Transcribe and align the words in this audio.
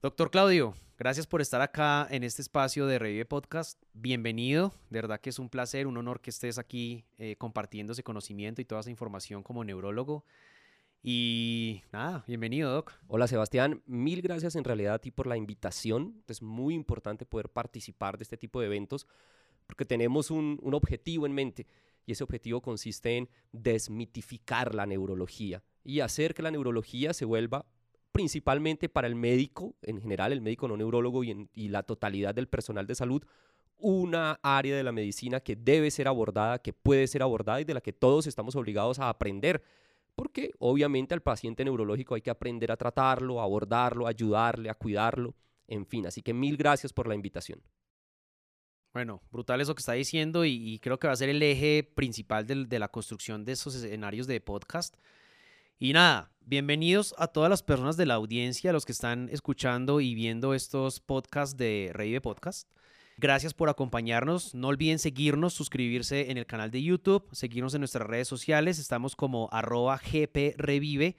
Doctor 0.00 0.30
Claudio, 0.30 0.74
gracias 0.96 1.26
por 1.26 1.40
estar 1.40 1.60
acá 1.60 2.06
en 2.08 2.22
este 2.22 2.40
espacio 2.40 2.86
de 2.86 3.00
Revive 3.00 3.24
Podcast. 3.24 3.82
Bienvenido, 3.94 4.72
de 4.90 5.00
verdad 5.00 5.20
que 5.20 5.30
es 5.30 5.40
un 5.40 5.48
placer, 5.48 5.88
un 5.88 5.96
honor 5.96 6.20
que 6.20 6.30
estés 6.30 6.56
aquí 6.58 7.04
eh, 7.18 7.34
compartiendo 7.34 7.94
ese 7.94 8.04
conocimiento 8.04 8.62
y 8.62 8.64
toda 8.64 8.82
esa 8.82 8.90
información 8.90 9.42
como 9.42 9.64
neurólogo. 9.64 10.24
Y 11.02 11.82
nada, 11.92 12.22
bienvenido, 12.28 12.70
Doc. 12.70 12.92
Hola, 13.08 13.26
Sebastián. 13.26 13.82
Mil 13.86 14.22
gracias 14.22 14.54
en 14.54 14.62
realidad 14.62 14.94
a 14.94 14.98
ti 15.00 15.10
por 15.10 15.26
la 15.26 15.36
invitación. 15.36 16.22
Es 16.28 16.42
muy 16.42 16.74
importante 16.74 17.26
poder 17.26 17.48
participar 17.48 18.18
de 18.18 18.22
este 18.22 18.36
tipo 18.36 18.60
de 18.60 18.66
eventos 18.66 19.08
porque 19.66 19.84
tenemos 19.84 20.30
un, 20.30 20.60
un 20.62 20.74
objetivo 20.74 21.26
en 21.26 21.32
mente 21.32 21.66
y 22.06 22.12
ese 22.12 22.22
objetivo 22.22 22.60
consiste 22.60 23.16
en 23.16 23.28
desmitificar 23.50 24.76
la 24.76 24.86
neurología 24.86 25.64
y 25.82 25.98
hacer 25.98 26.34
que 26.34 26.42
la 26.42 26.52
neurología 26.52 27.12
se 27.12 27.24
vuelva 27.24 27.66
principalmente 28.12 28.88
para 28.88 29.06
el 29.06 29.14
médico, 29.14 29.74
en 29.82 30.00
general 30.00 30.32
el 30.32 30.40
médico 30.40 30.68
no 30.68 30.76
neurólogo 30.76 31.24
y, 31.24 31.48
y 31.54 31.68
la 31.68 31.82
totalidad 31.82 32.34
del 32.34 32.48
personal 32.48 32.86
de 32.86 32.94
salud, 32.94 33.22
una 33.78 34.40
área 34.42 34.76
de 34.76 34.82
la 34.82 34.92
medicina 34.92 35.40
que 35.40 35.56
debe 35.56 35.90
ser 35.90 36.08
abordada, 36.08 36.58
que 36.58 36.72
puede 36.72 37.06
ser 37.06 37.22
abordada 37.22 37.60
y 37.60 37.64
de 37.64 37.74
la 37.74 37.80
que 37.80 37.92
todos 37.92 38.26
estamos 38.26 38.56
obligados 38.56 38.98
a 38.98 39.08
aprender. 39.08 39.62
Porque 40.14 40.50
obviamente 40.58 41.14
al 41.14 41.22
paciente 41.22 41.64
neurológico 41.64 42.16
hay 42.16 42.22
que 42.22 42.30
aprender 42.30 42.72
a 42.72 42.76
tratarlo, 42.76 43.40
a 43.40 43.44
abordarlo, 43.44 44.06
a 44.06 44.10
ayudarle, 44.10 44.68
a 44.68 44.74
cuidarlo, 44.74 45.36
en 45.68 45.86
fin. 45.86 46.06
Así 46.06 46.22
que 46.22 46.34
mil 46.34 46.56
gracias 46.56 46.92
por 46.92 47.06
la 47.06 47.14
invitación. 47.14 47.62
Bueno, 48.92 49.22
brutal 49.30 49.60
eso 49.60 49.76
que 49.76 49.80
está 49.80 49.92
diciendo 49.92 50.44
y, 50.44 50.80
creo 50.80 50.98
que 50.98 51.06
va 51.06 51.12
a 51.12 51.16
ser 51.16 51.28
el 51.28 51.40
eje 51.40 51.84
principal 51.84 52.46
de 52.46 52.78
la 52.80 52.88
construcción 52.88 53.44
de 53.44 53.52
esos 53.52 53.76
escenarios 53.76 54.26
de 54.26 54.40
podcast. 54.40 54.96
Y 55.80 55.92
nada, 55.92 56.32
bienvenidos 56.44 57.14
a 57.18 57.28
todas 57.28 57.48
las 57.48 57.62
personas 57.62 57.96
de 57.96 58.04
la 58.04 58.14
audiencia, 58.14 58.72
los 58.72 58.84
que 58.84 58.90
están 58.90 59.28
escuchando 59.30 60.00
y 60.00 60.12
viendo 60.16 60.52
estos 60.52 60.98
podcasts 60.98 61.56
de 61.56 61.92
Revive 61.94 62.20
Podcast. 62.20 62.68
Gracias 63.16 63.54
por 63.54 63.68
acompañarnos. 63.68 64.56
No 64.56 64.66
olviden 64.66 64.98
seguirnos, 64.98 65.54
suscribirse 65.54 66.32
en 66.32 66.36
el 66.36 66.46
canal 66.46 66.72
de 66.72 66.82
YouTube, 66.82 67.28
seguirnos 67.30 67.74
en 67.74 67.82
nuestras 67.82 68.08
redes 68.08 68.26
sociales. 68.26 68.80
Estamos 68.80 69.14
como 69.14 69.48
arroba 69.52 70.00
gprevive 70.02 71.16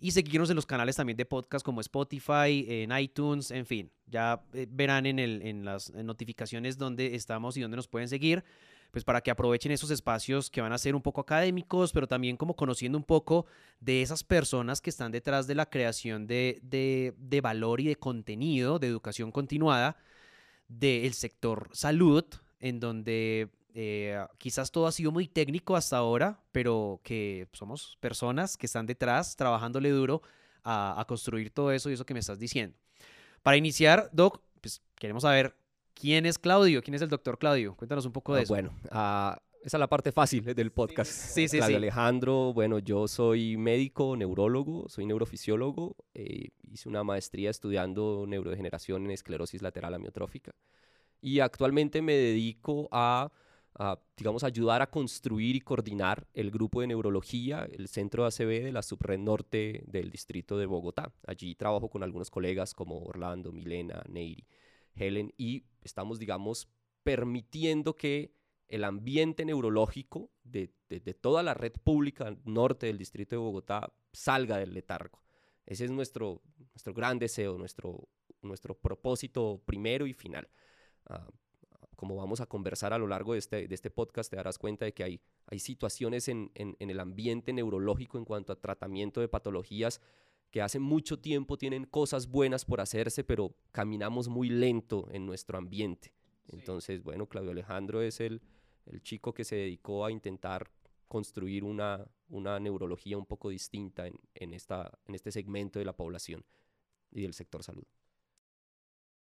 y 0.00 0.10
seguirnos 0.10 0.50
en 0.50 0.56
los 0.56 0.66
canales 0.66 0.96
también 0.96 1.16
de 1.16 1.24
podcast 1.24 1.64
como 1.64 1.80
Spotify, 1.80 2.66
en 2.66 2.90
iTunes, 2.98 3.52
en 3.52 3.64
fin. 3.64 3.92
Ya 4.08 4.42
eh, 4.54 4.66
verán 4.68 5.06
en, 5.06 5.20
el, 5.20 5.40
en 5.42 5.64
las 5.64 5.94
notificaciones 5.94 6.78
dónde 6.78 7.14
estamos 7.14 7.56
y 7.56 7.60
dónde 7.60 7.76
nos 7.76 7.86
pueden 7.86 8.08
seguir 8.08 8.42
pues 8.90 9.04
para 9.04 9.20
que 9.20 9.30
aprovechen 9.30 9.72
esos 9.72 9.90
espacios 9.90 10.50
que 10.50 10.60
van 10.60 10.72
a 10.72 10.78
ser 10.78 10.94
un 10.94 11.02
poco 11.02 11.20
académicos, 11.20 11.92
pero 11.92 12.06
también 12.06 12.36
como 12.36 12.54
conociendo 12.54 12.98
un 12.98 13.04
poco 13.04 13.46
de 13.80 14.02
esas 14.02 14.24
personas 14.24 14.80
que 14.80 14.90
están 14.90 15.12
detrás 15.12 15.46
de 15.46 15.54
la 15.54 15.66
creación 15.66 16.26
de, 16.26 16.60
de, 16.62 17.40
valor 17.40 17.80
y 17.80 17.86
de 17.86 17.96
contenido, 17.96 18.78
de 18.78 18.88
educación 18.88 19.30
continuada 19.32 19.96
del 20.68 21.14
sector 21.14 21.68
salud, 21.72 22.24
en 22.60 22.80
donde 22.80 23.48
eh, 23.74 24.18
quizás 24.38 24.70
todo 24.70 24.86
ha 24.86 24.92
sido 24.92 25.12
muy 25.12 25.28
técnico 25.28 25.76
hasta 25.76 25.96
ahora, 25.96 26.40
pero 26.52 27.00
que 27.02 27.48
somos 27.52 27.96
personas 28.00 28.56
que 28.56 28.66
están 28.66 28.86
detrás 28.86 29.36
trabajándole 29.36 29.90
duro 29.90 30.22
a, 30.62 31.00
a 31.00 31.04
construir 31.06 31.50
todo 31.50 31.72
eso 31.72 31.90
y 31.90 31.94
eso 31.94 32.06
que 32.06 32.14
me 32.14 32.20
estás 32.20 32.38
diciendo. 32.38 32.76
Para 33.42 33.56
iniciar, 33.56 34.10
Doc, 34.12 34.42
pues 34.60 34.82
queremos 34.96 35.22
saber 35.22 35.59
¿Quién 36.00 36.24
es 36.24 36.38
Claudio? 36.38 36.82
¿Quién 36.82 36.94
es 36.94 37.02
el 37.02 37.10
doctor 37.10 37.38
Claudio? 37.38 37.76
Cuéntanos 37.76 38.06
un 38.06 38.12
poco 38.12 38.32
de 38.32 38.40
ah, 38.40 38.42
eso. 38.42 38.54
Bueno, 38.54 38.70
uh, 38.86 39.36
esa 39.62 39.76
es 39.76 39.78
la 39.78 39.86
parte 39.86 40.12
fácil 40.12 40.42
del 40.42 40.72
podcast. 40.72 41.10
Sí, 41.10 41.46
sí, 41.46 41.58
Claudio 41.58 41.76
Alejandro, 41.76 42.54
bueno, 42.54 42.78
yo 42.78 43.06
soy 43.06 43.58
médico, 43.58 44.16
neurólogo, 44.16 44.88
soy 44.88 45.04
neurofisiólogo. 45.04 45.96
Eh, 46.14 46.48
hice 46.62 46.88
una 46.88 47.04
maestría 47.04 47.50
estudiando 47.50 48.24
neurodegeneración 48.26 49.04
en 49.04 49.10
esclerosis 49.10 49.60
lateral 49.60 49.92
amiotrófica. 49.92 50.54
Y 51.20 51.40
actualmente 51.40 52.00
me 52.00 52.14
dedico 52.14 52.88
a, 52.90 53.30
a, 53.74 53.98
digamos, 54.16 54.42
ayudar 54.42 54.80
a 54.80 54.88
construir 54.88 55.54
y 55.54 55.60
coordinar 55.60 56.26
el 56.32 56.50
grupo 56.50 56.80
de 56.80 56.86
neurología, 56.86 57.68
el 57.70 57.88
centro 57.88 58.24
ACB 58.24 58.64
de 58.64 58.72
la 58.72 58.82
subred 58.82 59.18
norte 59.18 59.82
del 59.86 60.10
distrito 60.10 60.56
de 60.56 60.64
Bogotá. 60.64 61.12
Allí 61.26 61.54
trabajo 61.54 61.90
con 61.90 62.02
algunos 62.02 62.30
colegas 62.30 62.72
como 62.72 63.02
Orlando, 63.02 63.52
Milena, 63.52 64.02
Neiri. 64.08 64.46
Helen, 64.94 65.32
y 65.36 65.64
estamos, 65.82 66.18
digamos, 66.18 66.68
permitiendo 67.02 67.94
que 67.94 68.34
el 68.68 68.84
ambiente 68.84 69.44
neurológico 69.44 70.30
de, 70.44 70.72
toda 71.20 71.42
la 71.42 71.54
red 71.54 71.72
pública 71.72 72.36
norte 72.44 72.86
del 72.86 72.98
distrito 72.98 73.34
de 73.34 73.40
Bogotá 73.40 73.92
salga 74.12 74.58
del 74.58 74.74
letargo. 74.74 75.22
Ese 75.66 75.84
es 75.84 75.90
nuestro, 75.90 76.40
nuestro 76.72 76.94
gran 76.94 77.18
deseo, 77.18 77.58
nuestro, 77.58 78.08
nuestro 78.42 78.74
propósito 78.74 79.60
primero 79.66 80.06
y 80.06 80.12
final. 80.12 80.48
Ah, 81.06 81.28
como 81.96 82.16
vamos 82.16 82.40
a 82.40 82.46
conversar 82.46 82.92
a 82.92 82.98
lo 82.98 83.06
largo 83.06 83.34
de 83.34 83.40
este, 83.40 83.68
de 83.68 83.74
este 83.74 83.90
podcast, 83.90 84.30
te 84.30 84.36
darás 84.36 84.58
cuenta 84.58 84.84
de 84.84 84.94
que 84.94 85.04
hay, 85.04 85.20
hay 85.46 85.58
situaciones 85.58 86.28
en, 86.28 86.50
en, 86.54 86.76
en, 86.78 86.90
el 86.90 86.98
ambiente 86.98 87.52
neurológico 87.52 88.18
en 88.18 88.24
cuanto 88.24 88.52
a 88.52 88.60
tratamiento 88.60 89.20
de 89.20 89.28
patologías 89.28 90.00
que 90.50 90.62
hace 90.62 90.78
mucho 90.78 91.18
tiempo 91.18 91.56
tienen 91.56 91.84
cosas 91.84 92.28
buenas 92.28 92.64
por 92.64 92.80
hacerse, 92.80 93.24
pero 93.24 93.54
caminamos 93.72 94.28
muy 94.28 94.48
lento 94.48 95.08
en 95.12 95.26
nuestro 95.26 95.58
ambiente. 95.58 96.12
Entonces, 96.48 97.02
bueno, 97.02 97.26
Claudio 97.26 97.52
Alejandro 97.52 98.02
es 98.02 98.20
el, 98.20 98.42
el, 98.86 99.00
chico 99.02 99.32
que 99.32 99.44
se 99.44 99.56
dedicó 99.56 100.04
a 100.04 100.10
intentar 100.10 100.70
construir 101.06 101.62
una, 101.62 102.04
una 102.28 102.58
neurología 102.58 103.16
un 103.16 103.26
poco 103.26 103.50
distinta 103.50 104.06
en, 104.06 104.18
en, 104.34 104.52
esta, 104.52 104.98
en 105.06 105.14
este 105.14 105.30
segmento 105.30 105.78
de 105.78 105.84
la 105.84 105.96
población 105.96 106.44
y 107.12 107.22
del 107.22 107.34
sector 107.34 107.62
salud. 107.62 107.84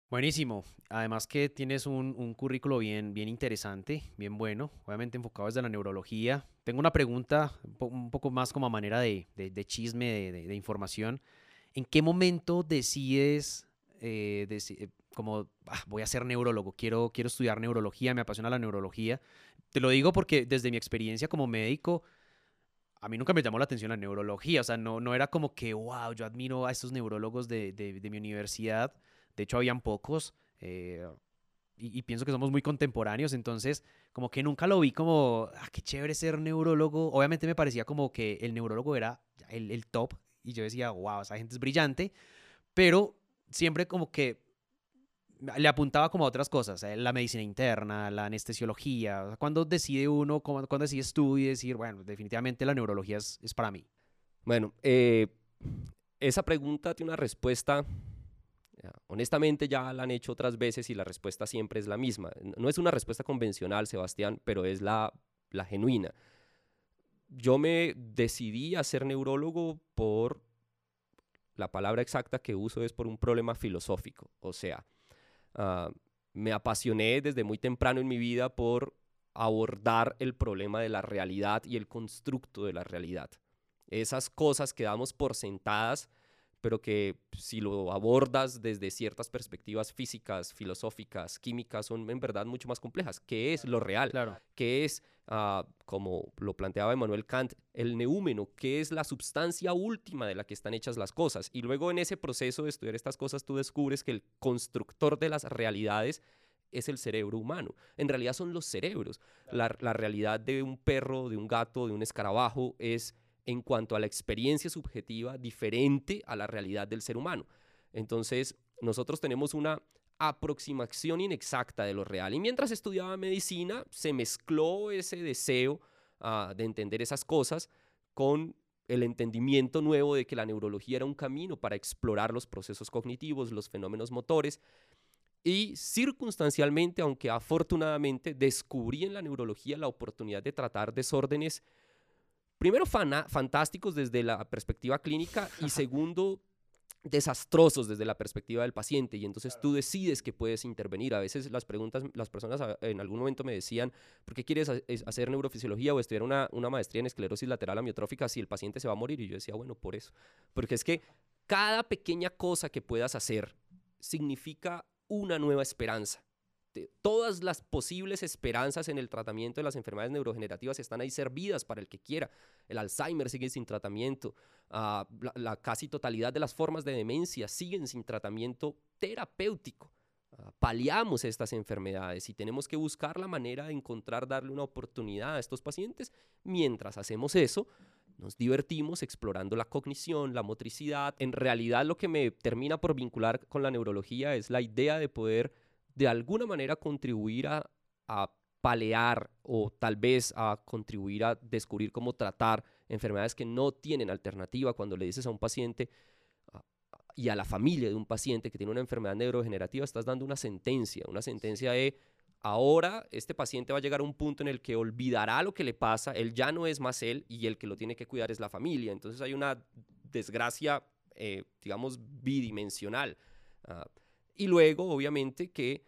Buenísimo. 0.10 0.64
Además 0.88 1.28
que 1.28 1.50
tienes 1.50 1.86
un, 1.86 2.16
un, 2.18 2.34
currículo 2.34 2.78
bien, 2.78 3.14
bien 3.14 3.28
interesante, 3.28 4.04
bien 4.16 4.38
bueno, 4.38 4.72
obviamente 4.86 5.18
enfocado 5.18 5.48
desde 5.48 5.62
la 5.62 5.68
neurología. 5.68 6.46
Tengo 6.64 6.80
una 6.80 6.94
pregunta 6.94 7.52
un, 7.80 8.10
poco 8.10 8.32
más 8.32 8.54
como 8.54 8.68
a 8.68 8.70
manera 8.70 9.02
de, 9.02 9.28
de, 9.36 9.66
chisme, 9.66 10.06
de, 10.06 10.48
de, 10.48 10.56
información. 10.56 11.20
¿En 11.74 11.84
qué 11.84 12.02
momento 12.02 12.64
decides, 12.64 13.68
eh, 14.00 14.48
eh 14.50 14.88
como, 15.14 15.50
ah, 15.66 15.84
voy 15.88 16.04
a 16.04 16.08
ser 16.08 16.24
neurólogo, 16.24 16.72
quiero, 16.72 17.12
quiero 17.14 17.28
estudiar 17.28 17.60
neurología, 17.60 18.14
me 18.14 18.22
apasiona 18.22 18.50
la 18.50 18.60
neurología? 18.60 19.20
Te 19.74 19.82
lo 19.82 19.90
digo 19.90 20.14
porque 20.14 20.46
desde 20.46 20.72
mi 20.72 20.78
experiencia 20.78 21.28
como 21.28 21.48
médico, 21.48 22.04
a 23.02 23.10
mí 23.10 23.18
nunca 23.18 23.34
me 23.34 23.44
llamó 23.44 23.58
la 23.60 23.66
atención 23.66 23.90
la 23.90 23.98
neurología. 23.98 24.62
O 24.62 24.64
sea, 24.64 24.78
no, 24.78 25.02
no 25.02 25.16
era 25.16 25.28
como 25.28 25.54
que, 25.54 25.74
wow, 25.74 26.14
yo 26.14 26.26
admiro 26.26 26.66
a 26.66 26.72
estos 26.72 26.94
neurólogos 26.94 27.50
de, 27.50 27.74
de 27.74 28.10
mi 28.10 28.18
universidad 28.20 28.94
de 29.38 29.44
hecho, 29.44 29.58
habían 29.58 29.80
pocos. 29.82 30.34
Eh, 30.60 31.08
y, 31.80 32.02
pienso 32.02 32.26
que 32.26 32.32
somos 32.32 32.50
muy 32.50 32.64
contemporáneos, 32.64 33.34
entonces 33.34 33.84
como 34.12 34.32
que 34.32 34.42
nunca 34.42 34.66
lo 34.66 34.80
vi 34.80 34.92
como, 34.92 35.50
ah, 35.54 35.68
qué 35.72 35.82
chévere 35.82 36.16
ser 36.16 36.40
neurólogo. 36.40 37.12
Obviamente 37.12 37.46
me 37.46 37.54
parecía 37.54 37.86
como 37.86 38.12
que 38.12 38.40
el 38.42 38.56
neurólogo 38.56 38.96
era 38.96 39.22
el, 39.50 39.86
top 39.86 40.16
y 40.44 40.54
yo 40.54 40.64
decía, 40.64 40.90
wow, 40.90 41.22
esa 41.22 41.38
gente 41.38 41.54
es 41.54 41.60
brillante, 41.60 42.12
pero 42.74 43.16
siempre 43.52 43.88
como 43.88 44.10
que 44.10 44.42
le 45.40 45.68
apuntaba 45.68 46.10
como 46.10 46.26
a 46.26 46.30
otras 46.30 46.50
cosas, 46.50 46.82
eh, 46.82 46.98
la 46.98 47.14
medicina 47.14 47.44
interna, 47.44 48.10
la 48.10 48.26
anestesiología. 48.26 49.36
cuando 49.38 49.64
decide 49.64 50.08
uno, 50.08 50.40
cuando 50.40 50.80
decide 50.80 51.02
estudiar 51.02 51.46
y 51.46 51.50
decir, 51.50 51.76
bueno, 51.76 52.04
definitivamente 52.04 52.66
la 52.66 52.74
neurología 52.74 53.18
es, 53.18 53.40
es 53.44 53.54
para 53.54 53.70
mí? 53.70 53.86
Bueno, 54.44 54.74
eh, 54.82 55.28
esa 56.20 56.42
pregunta 56.42 56.96
tiene 56.96 57.12
una 57.12 57.18
respuesta 57.18 57.86
Honestamente 59.08 59.68
ya 59.68 59.92
la 59.94 60.04
han 60.04 60.12
hecho 60.12 60.32
otras 60.32 60.58
veces 60.58 60.90
y 60.90 60.96
la 60.96 61.04
respuesta 61.04 61.48
siempre 61.48 61.80
es 61.80 61.88
la 61.88 61.98
misma. 61.98 62.32
No 62.58 62.70
es 62.70 62.78
una 62.78 62.92
respuesta 62.92 63.24
convencional, 63.24 63.88
Sebastián, 63.88 64.40
pero 64.44 64.66
es 64.66 64.82
la, 64.82 65.14
la 65.50 65.66
genuina. 65.66 66.14
Yo 67.30 67.58
me 67.58 67.94
decidí 67.96 68.76
a 68.76 68.84
ser 68.84 69.06
neurólogo 69.06 69.80
por, 69.96 70.42
la 71.58 71.72
palabra 71.72 72.02
exacta 72.02 72.40
que 72.40 72.56
uso 72.56 72.84
es 72.84 72.94
por 72.94 73.08
un 73.08 73.18
problema 73.18 73.56
filosófico. 73.56 74.32
O 74.40 74.54
sea, 74.54 74.86
uh, 75.58 75.92
me 76.34 76.54
apasioné 76.54 77.22
desde 77.22 77.44
muy 77.44 77.58
temprano 77.58 78.00
en 78.00 78.08
mi 78.08 78.18
vida 78.18 78.56
por 78.56 78.96
abordar 79.34 80.16
el 80.20 80.36
problema 80.36 80.82
de 80.82 80.90
la 80.90 81.02
realidad 81.02 81.64
y 81.66 81.78
el 81.78 81.88
constructo 81.88 82.66
de 82.66 82.74
la 82.74 82.84
realidad. 82.84 83.30
Esas 83.88 84.30
cosas 84.30 84.74
que 84.74 84.84
damos 84.84 85.14
por 85.14 85.36
sentadas 85.36 86.10
pero 86.68 86.82
que 86.82 87.16
si 87.32 87.62
lo 87.62 87.94
abordas 87.94 88.62
desde 88.62 88.92
ciertas 88.92 89.30
perspectivas 89.30 89.94
físicas, 89.94 90.54
filosóficas, 90.54 91.40
químicas, 91.40 91.86
son 91.86 92.10
en 92.10 92.20
verdad 92.20 92.46
mucho 92.46 92.68
más 92.68 92.82
complejas. 92.82 93.22
¿Qué 93.22 93.54
es 93.54 93.64
lo 93.64 93.80
real? 93.80 94.12
Claro. 94.12 94.38
¿Qué 94.54 94.84
es, 94.84 95.02
ah, 95.28 95.66
como 95.86 96.34
lo 96.36 96.58
planteaba 96.58 96.92
Emmanuel 96.92 97.26
Kant, 97.26 97.54
el 97.74 97.98
neúmeno? 97.98 98.50
¿Qué 98.58 98.82
es 98.82 98.92
la 98.92 99.06
sustancia 99.06 99.72
última 99.72 100.28
de 100.28 100.36
la 100.36 100.44
que 100.44 100.54
están 100.54 100.74
hechas 100.74 100.98
las 100.98 101.14
cosas? 101.14 101.50
Y 101.54 101.62
luego 101.62 101.90
en 101.90 102.00
ese 102.00 102.18
proceso 102.18 102.64
de 102.64 102.70
estudiar 102.70 102.96
estas 102.96 103.16
cosas 103.16 103.46
tú 103.46 103.56
descubres 103.56 104.04
que 104.04 104.12
el 104.12 104.26
constructor 104.38 105.18
de 105.18 105.30
las 105.30 105.46
realidades 105.46 106.22
es 106.74 106.90
el 106.90 106.98
cerebro 106.98 107.38
humano. 107.38 107.76
En 107.96 108.10
realidad 108.10 108.34
son 108.34 108.52
los 108.52 108.66
cerebros. 108.66 109.22
La, 109.54 109.74
la 109.80 109.94
realidad 109.94 110.42
de 110.42 110.64
un 110.64 110.78
perro, 110.78 111.30
de 111.30 111.38
un 111.38 111.48
gato, 111.48 111.88
de 111.88 111.94
un 111.94 112.02
escarabajo 112.02 112.76
es 112.78 113.16
en 113.48 113.62
cuanto 113.62 113.96
a 113.96 114.00
la 114.00 114.06
experiencia 114.06 114.70
subjetiva 114.70 115.38
diferente 115.38 116.22
a 116.28 116.36
la 116.36 116.46
realidad 116.46 116.88
del 116.88 117.02
ser 117.02 117.18
humano. 117.18 117.48
Entonces, 117.94 118.56
nosotros 118.82 119.20
tenemos 119.20 119.56
una 119.56 119.82
aproximación 120.20 121.22
inexacta 121.22 121.86
de 121.86 121.94
lo 121.94 122.04
real. 122.04 122.34
Y 122.34 122.40
mientras 122.40 122.72
estudiaba 122.72 123.16
medicina, 123.18 123.84
se 123.90 124.14
mezcló 124.14 124.92
ese 124.92 125.16
deseo 125.18 125.80
ah, 126.20 126.54
de 126.56 126.66
entender 126.66 127.02
esas 127.02 127.24
cosas 127.24 127.70
con 128.14 128.54
el 128.90 129.04
entendimiento 129.04 129.82
nuevo 129.82 130.16
de 130.16 130.26
que 130.26 130.36
la 130.36 130.46
neurología 130.46 130.98
era 130.98 131.06
un 131.06 131.14
camino 131.14 131.58
para 131.58 131.76
explorar 131.76 132.34
los 132.34 132.48
procesos 132.48 132.92
cognitivos, 132.92 133.52
los 133.52 133.70
fenómenos 133.70 134.12
motores. 134.12 134.60
Y 135.44 135.74
circunstancialmente, 135.78 137.02
aunque 137.02 137.30
afortunadamente, 137.30 138.34
descubrí 138.34 139.06
en 139.06 139.14
la 139.14 139.22
neurología 139.22 139.78
la 139.78 139.88
oportunidad 139.88 140.44
de 140.44 140.52
tratar 140.52 140.94
desórdenes, 140.94 141.64
primero 142.58 142.86
fantásticos 142.86 143.96
desde 143.96 144.24
la 144.24 144.50
perspectiva 144.50 145.00
clínica 145.00 145.50
y 145.62 145.70
segundo, 145.70 146.42
desastrosos 147.04 147.88
desde 147.88 148.06
la 148.06 148.18
perspectiva 148.18 148.64
del 148.64 148.74
paciente 148.74 149.18
y 149.18 149.26
entonces 149.26 149.60
tú 149.62 149.74
decides 149.74 150.22
que 150.22 150.34
puedes 150.34 150.66
intervenir. 150.66 151.14
A 151.16 151.20
veces 151.20 151.50
las 151.52 151.66
preguntas, 151.66 152.04
las 152.14 152.30
personas 152.30 152.62
en 152.82 153.00
algún 153.00 153.20
momento 153.20 153.44
me 153.44 153.54
decían, 153.54 153.92
¿por 154.26 154.34
qué 154.34 154.44
quieres 154.44 154.70
hacer 155.06 155.30
neurofisiología 155.30 155.94
o 155.94 156.00
estudiar 156.00 156.24
una, 156.24 156.50
una 156.52 156.70
maestría 156.70 157.00
en 157.02 157.06
esclerosis 157.06 157.48
lateral 157.48 157.78
amiotrófica 157.78 158.28
si 158.28 158.40
el 158.40 158.48
paciente 158.48 158.80
se 158.80 158.88
va 158.88 158.94
a 158.94 158.98
morir? 158.98 159.22
Y 159.22 159.28
yo 159.28 159.36
decía, 159.36 159.56
bueno, 159.56 159.76
por 159.76 159.96
eso. 159.96 160.12
Porque 160.54 160.76
es 160.76 160.84
que 160.84 161.02
cada 161.46 161.84
pequeña 161.84 162.30
cosa 162.30 162.70
que 162.70 162.82
puedas 162.82 163.16
hacer 163.16 163.56
significa 164.00 164.86
una 165.08 165.40
nueva 165.40 165.62
esperanza 165.64 166.27
todas 167.02 167.44
las 167.44 167.62
posibles 167.62 168.24
esperanzas 168.24 168.88
en 168.90 168.98
el 168.98 169.10
tratamiento 169.10 169.60
de 169.60 169.64
las 169.64 169.76
enfermedades 169.76 170.12
neurogenerativas 170.12 170.80
están 170.80 171.02
ahí 171.02 171.10
servidas 171.10 171.66
para 171.66 171.82
el 171.82 171.88
que 171.88 172.00
quiera. 172.00 172.30
El 172.68 172.78
Alzheimer 172.78 173.30
sigue 173.30 173.50
sin 173.50 173.66
tratamiento, 173.66 174.36
ah, 174.70 175.08
la, 175.36 175.56
casi 175.58 175.88
totalidad 175.88 176.34
de 176.34 176.40
las 176.40 176.54
formas 176.54 176.86
de 176.86 176.94
demencia 176.94 177.48
siguen 177.48 177.88
sin 177.88 178.04
tratamiento 178.04 178.78
terapéutico. 179.00 179.92
Uh, 180.32 180.52
paliamos 180.60 181.24
estas 181.24 181.54
enfermedades 181.54 182.30
y 182.30 182.34
tenemos 182.34 182.68
que 182.68 182.76
buscar 182.76 183.20
la 183.20 183.28
manera 183.28 183.68
de 183.68 183.74
encontrar, 183.74 184.28
darle 184.28 184.52
una 184.52 184.64
oportunidad 184.64 185.36
a 185.36 185.40
estos 185.40 185.62
pacientes. 185.62 186.12
Mientras 186.44 186.98
hacemos 186.98 187.36
eso, 187.36 187.68
nos 188.18 188.36
divertimos 188.36 189.04
explorando 189.04 189.56
la 189.56 189.66
cognición, 189.66 190.34
la 190.34 190.44
motricidad. 190.44 191.16
En 191.20 191.32
realidad 191.32 191.86
lo 191.86 191.98
que 191.98 192.08
me 192.08 192.32
termina 192.32 192.78
por 192.78 192.94
vincular 192.94 193.46
con 193.48 193.62
la 193.62 193.72
neurología 193.72 194.36
es 194.36 194.50
la 194.50 194.62
idea 194.62 195.00
de 195.00 195.08
poder 195.08 195.54
de 195.98 196.08
alguna 196.08 196.46
manera 196.46 196.76
contribuir 196.76 197.48
a, 197.48 197.70
palear 198.60 199.30
o 199.44 199.70
tal 199.70 199.96
vez 199.96 200.34
a 200.36 200.60
contribuir 200.66 201.24
a 201.24 201.36
descubrir 201.36 201.92
cómo 201.92 202.14
tratar 202.14 202.64
enfermedades 202.90 203.36
que 203.36 203.46
no 203.46 203.72
tienen 203.72 204.10
alternativa 204.10 204.74
cuando 204.74 204.98
le 204.98 205.06
dices 205.06 205.26
a 205.26 205.30
un 205.30 205.38
paciente 205.38 205.90
y 207.16 207.30
a 207.30 207.36
la 207.36 207.46
familia 207.46 207.88
de 207.88 207.96
un 207.96 208.06
paciente 208.06 208.50
que 208.50 208.58
tiene 208.58 208.72
una 208.72 208.82
enfermedad 208.82 209.16
neurodegenerativa, 209.16 209.86
estás 209.86 210.06
dando 210.06 210.26
una 210.26 210.36
sentencia, 210.36 211.06
una 211.08 211.22
sentencia 211.22 211.72
de 211.72 211.98
ahora 212.42 213.08
este 213.12 213.34
paciente 213.34 213.74
va 213.74 213.80
a 213.80 213.82
llegar 213.82 214.02
a 214.02 214.04
un 214.04 214.14
punto 214.14 214.44
en 214.44 214.50
el 214.50 214.60
que 214.62 214.76
olvidará 214.76 215.42
lo 215.44 215.54
que 215.54 215.64
le 215.64 215.74
pasa, 215.74 216.12
él 216.12 216.34
ya 216.34 216.52
no 216.52 216.68
es 216.68 216.80
más 216.80 217.04
él 217.04 217.26
y 217.30 217.48
el 217.48 217.58
que 217.58 217.68
lo 217.68 217.78
tiene 217.78 217.96
que 217.96 218.08
cuidar 218.08 218.32
es 218.32 218.40
la 218.40 218.50
familia. 218.50 218.92
Entonces 218.92 219.22
hay 219.22 219.34
una 219.34 219.64
desgracia, 220.12 220.84
eh, 221.16 221.44
digamos, 221.62 222.00
bidimensional. 222.22 223.18
Ah, 223.64 223.88
y 224.38 224.48
luego, 224.48 224.90
obviamente, 224.90 225.52
que 225.52 225.84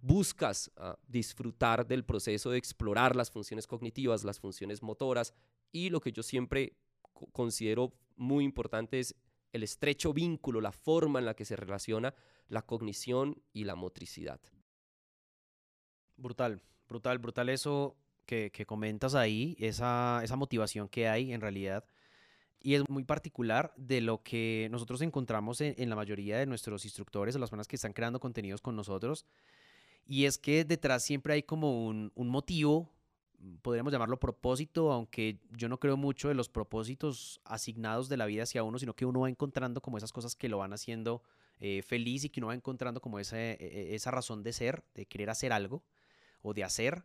buscas 0.00 0.70
ah, 0.76 0.98
disfrutar 1.06 1.86
del 1.86 2.04
proceso 2.04 2.50
de 2.50 2.58
explorar 2.58 3.16
las 3.16 3.30
funciones 3.30 3.66
cognitivas, 3.66 4.24
las 4.24 4.40
funciones 4.40 4.82
motoras 4.82 5.32
y 5.70 5.90
lo 5.90 6.00
que 6.00 6.12
yo 6.12 6.22
siempre 6.22 6.76
considero 7.32 7.92
muy 8.16 8.44
importante 8.44 8.98
es 8.98 9.14
el 9.52 9.62
estrecho 9.62 10.12
vínculo, 10.12 10.60
la 10.60 10.72
forma 10.72 11.18
en 11.18 11.26
la 11.26 11.34
que 11.34 11.44
se 11.44 11.56
relaciona 11.56 12.14
la 12.48 12.62
cognición 12.62 13.42
y 13.52 13.64
la 13.64 13.74
motricidad. 13.74 14.40
Brutal, 16.16 16.62
brutal, 16.88 17.18
brutal 17.18 17.48
eso 17.48 17.96
que, 18.26 18.50
comentas 18.66 19.14
ahí, 19.14 19.56
esa, 19.58 20.20
esa 20.24 20.36
motivación 20.36 20.88
que 20.88 21.06
hay 21.08 21.32
en 21.32 21.40
realidad 21.40 21.84
y 22.60 22.74
es 22.74 22.88
muy 22.88 23.04
particular 23.04 23.72
de 23.76 24.00
lo 24.00 24.22
que 24.22 24.68
nosotros 24.70 25.02
encontramos 25.02 25.60
en, 25.60 25.88
la 25.88 25.96
mayoría 25.96 26.38
de 26.38 26.46
nuestros 26.46 26.84
instructores 26.84 27.34
o 27.34 27.38
las 27.38 27.50
personas 27.50 27.68
que 27.68 27.76
están 27.76 27.92
creando 27.92 28.20
contenidos 28.20 28.60
con 28.60 28.76
nosotros. 28.76 29.26
Y 30.06 30.26
es 30.26 30.38
que 30.38 30.64
detrás 30.64 31.02
siempre 31.02 31.34
hay 31.34 31.42
como 31.42 31.86
un, 31.86 32.12
motivo, 32.16 32.90
podríamos 33.62 33.92
llamarlo 33.92 34.18
propósito, 34.18 34.92
aunque 34.92 35.40
yo 35.50 35.68
no 35.68 35.78
creo 35.78 35.96
mucho 35.96 36.28
de 36.28 36.34
los 36.34 36.48
propósitos 36.48 37.40
asignados 37.44 38.08
de 38.08 38.16
la 38.16 38.26
vida 38.26 38.44
hacia 38.44 38.62
uno, 38.62 38.78
sino 38.78 38.94
que 38.94 39.06
uno 39.06 39.20
va 39.20 39.28
encontrando 39.28 39.80
como 39.80 39.98
esas 39.98 40.12
cosas 40.12 40.36
que 40.36 40.48
lo 40.48 40.58
van 40.58 40.72
haciendo 40.72 41.22
eh, 41.58 41.82
feliz 41.82 42.24
y 42.24 42.30
que 42.30 42.40
uno 42.40 42.48
va 42.48 42.54
encontrando 42.54 43.00
como 43.00 43.18
esa, 43.18 43.40
e, 43.40 43.56
e, 43.60 43.94
esa 43.94 44.10
razón 44.10 44.42
de 44.42 44.52
ser, 44.52 44.84
de 44.94 45.06
querer 45.06 45.30
hacer 45.30 45.52
algo 45.52 45.84
o 46.42 46.54
de 46.54 46.64
hacer. 46.64 47.04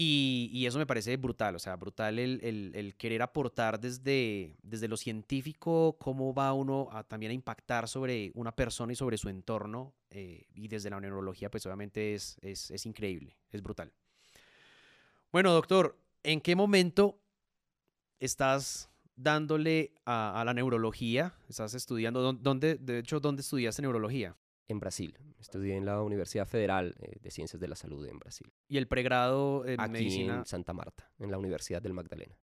Y, 0.00 0.64
eso 0.64 0.78
me 0.78 0.86
parece 0.86 1.16
brutal, 1.16 1.56
o 1.56 1.58
sea, 1.58 1.74
brutal 1.74 2.20
el, 2.20 2.94
querer 2.96 3.20
aportar 3.20 3.80
desde, 3.80 4.56
desde 4.62 4.86
lo 4.86 4.96
científico, 4.96 5.96
cómo 5.98 6.32
va 6.32 6.52
uno 6.52 6.88
también 7.08 7.30
a 7.30 7.34
impactar 7.34 7.88
sobre 7.88 8.30
una 8.34 8.54
persona 8.54 8.92
y 8.92 8.94
sobre 8.94 9.18
su 9.18 9.28
entorno. 9.28 9.92
Eh, 10.10 10.46
y 10.54 10.68
desde 10.68 10.88
la 10.88 11.00
neurología, 11.00 11.50
pues 11.50 11.66
obviamente 11.66 12.14
es, 12.14 12.38
es, 12.42 12.86
increíble, 12.86 13.36
es 13.50 13.60
brutal. 13.60 13.92
Bueno, 15.32 15.52
doctor, 15.52 15.98
¿en 16.22 16.42
qué 16.42 16.54
momento 16.54 17.18
estás 18.20 18.88
dándole 19.16 19.94
a, 20.04 20.40
a 20.40 20.44
la 20.44 20.54
neurología? 20.54 21.34
¿Estás 21.48 21.74
estudiando? 21.74 22.34
¿Dónde, 22.34 22.76
de 22.76 23.00
hecho, 23.00 23.18
dónde 23.18 23.42
estudiaste 23.42 23.82
neurología? 23.82 24.36
En 24.68 24.80
Brasil. 24.80 25.18
Estudié 25.40 25.76
en 25.76 25.86
la 25.86 26.02
Universidad 26.02 26.46
Federal 26.46 26.94
eh, 27.00 27.18
de 27.20 27.30
Ciencias 27.30 27.60
de 27.60 27.68
la 27.68 27.76
Salud 27.76 28.06
en 28.06 28.18
Brasil. 28.18 28.52
¿Y 28.68 28.76
el 28.76 28.86
pregrado 28.86 29.66
en 29.66 29.80
Aquí 29.80 29.92
medicina? 29.92 30.36
en 30.36 30.46
Santa 30.46 30.72
Marta, 30.72 31.10
en 31.18 31.30
la 31.30 31.38
Universidad 31.38 31.82
del 31.82 31.94
Magdalena. 31.94 32.38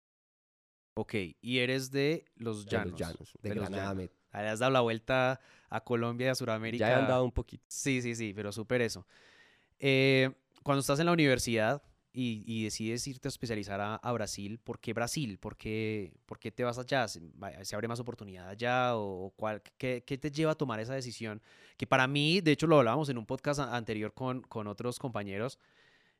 Ok, 0.96 1.14
y 1.40 1.58
eres 1.58 1.90
de 1.90 2.24
Los 2.36 2.66
Llanos. 2.66 2.86
De 2.86 2.90
Los 2.90 3.00
Llanos, 3.00 3.38
de, 3.40 3.50
Granada. 3.50 3.94
Me... 3.94 4.10
Has 4.30 4.60
dado 4.60 4.72
la 4.72 4.80
vuelta 4.80 5.40
a 5.68 5.80
Colombia 5.82 6.28
y 6.28 6.30
a 6.30 6.34
Sudamérica. 6.34 6.88
Ya 6.88 6.92
he 6.92 7.00
andado 7.00 7.24
un 7.24 7.32
poquito. 7.32 7.64
Sí, 7.68 8.00
sí, 8.00 8.14
sí, 8.14 8.32
pero 8.34 8.52
súper 8.52 8.80
eso. 8.80 9.06
Eh, 9.78 10.30
cuando 10.62 10.80
estás 10.80 10.98
en 11.00 11.06
la 11.06 11.12
universidad, 11.12 11.82
y, 12.16 12.62
decides 12.62 13.04
irte 13.08 13.26
a 13.26 13.30
especializar 13.30 13.80
a, 13.80 14.12
Brasil, 14.12 14.60
¿por 14.62 14.78
qué 14.78 14.92
Brasil? 14.92 15.36
¿Por 15.38 15.56
qué, 15.56 16.12
¿Por 16.26 16.38
qué, 16.38 16.52
te 16.52 16.62
vas 16.62 16.78
allá? 16.78 17.08
¿Se, 17.08 17.20
abre 17.74 17.88
más 17.88 17.98
oportunidad 17.98 18.48
allá? 18.48 18.96
¿O 18.96 19.32
cuál, 19.36 19.62
qué, 19.76 20.04
qué, 20.06 20.16
te 20.16 20.30
lleva 20.30 20.52
a 20.52 20.54
tomar 20.54 20.78
esa 20.78 20.94
decisión? 20.94 21.42
Que 21.76 21.88
para 21.88 22.06
mí, 22.06 22.40
de 22.40 22.52
hecho 22.52 22.68
lo 22.68 22.78
hablábamos 22.78 23.08
en 23.08 23.18
un 23.18 23.26
podcast 23.26 23.58
anterior 23.58 24.14
con, 24.14 24.42
con 24.42 24.68
otros 24.68 25.00
compañeros, 25.00 25.58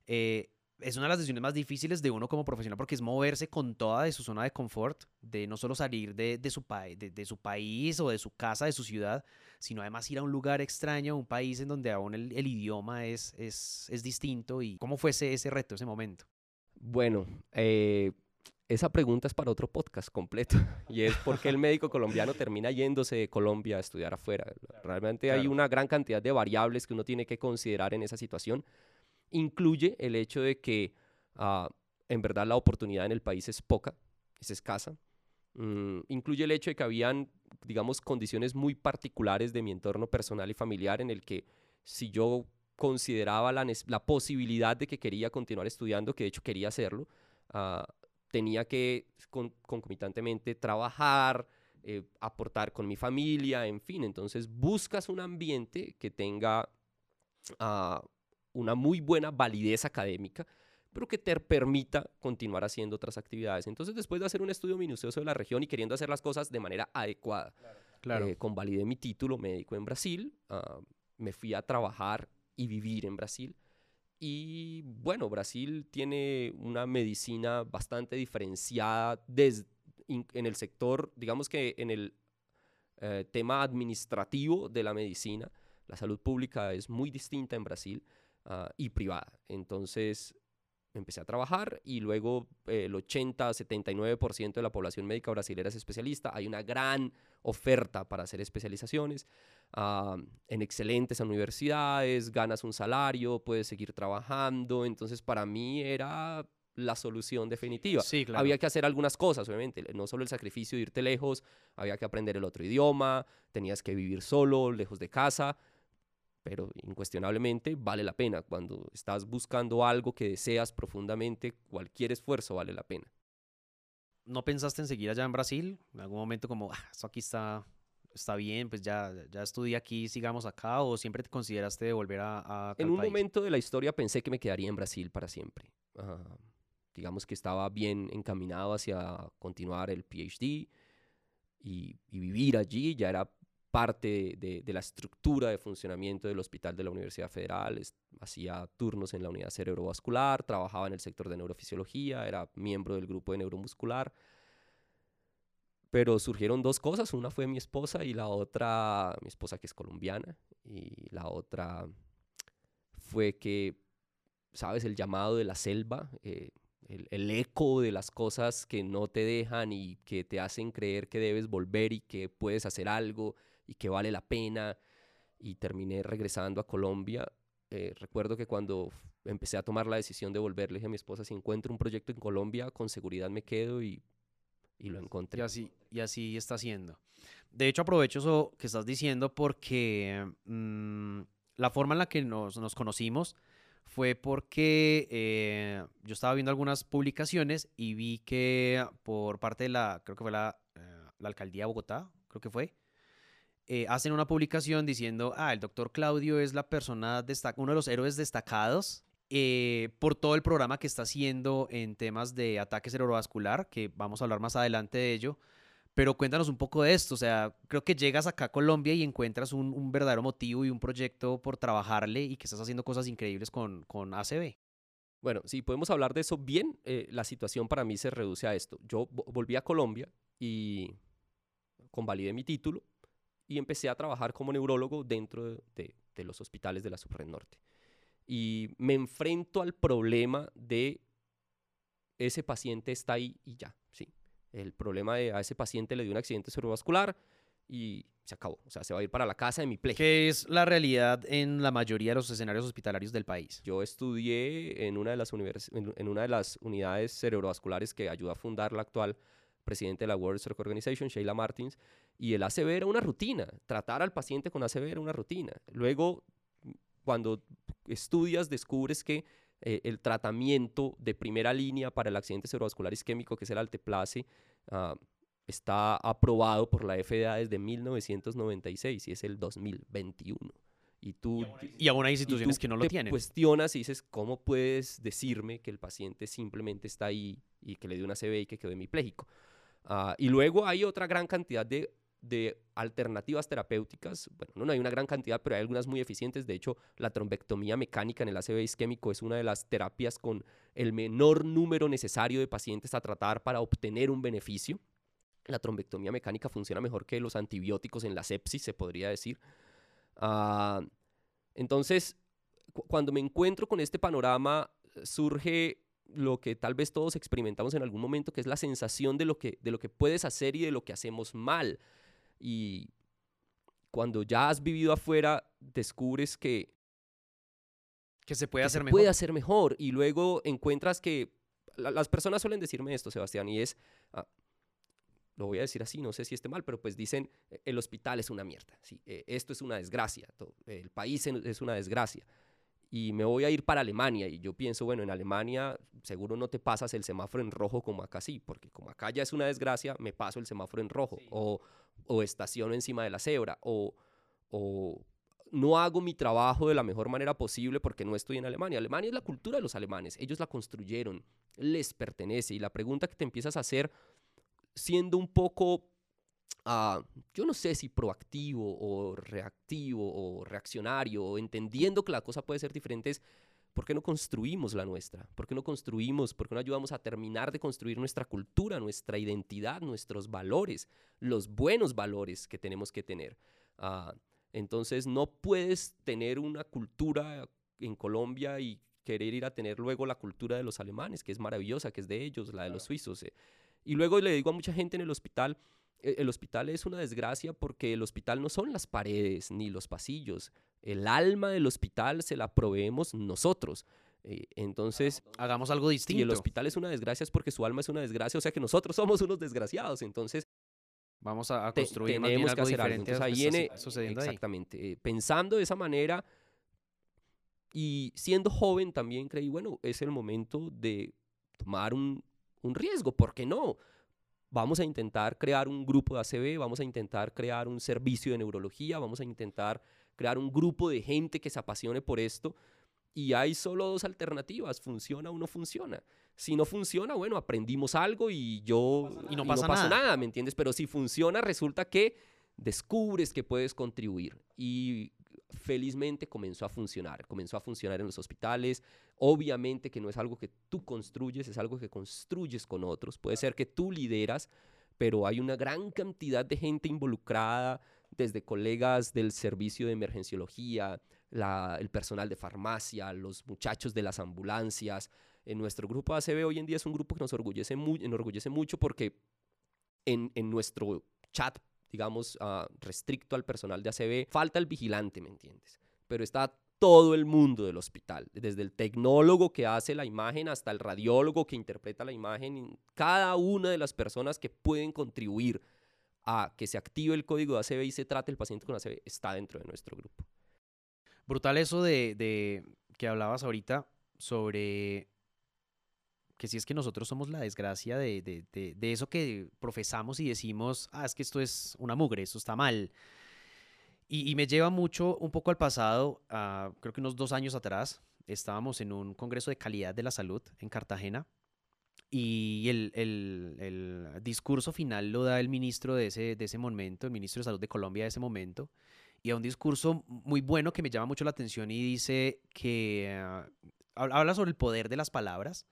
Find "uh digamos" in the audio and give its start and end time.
135.95-137.25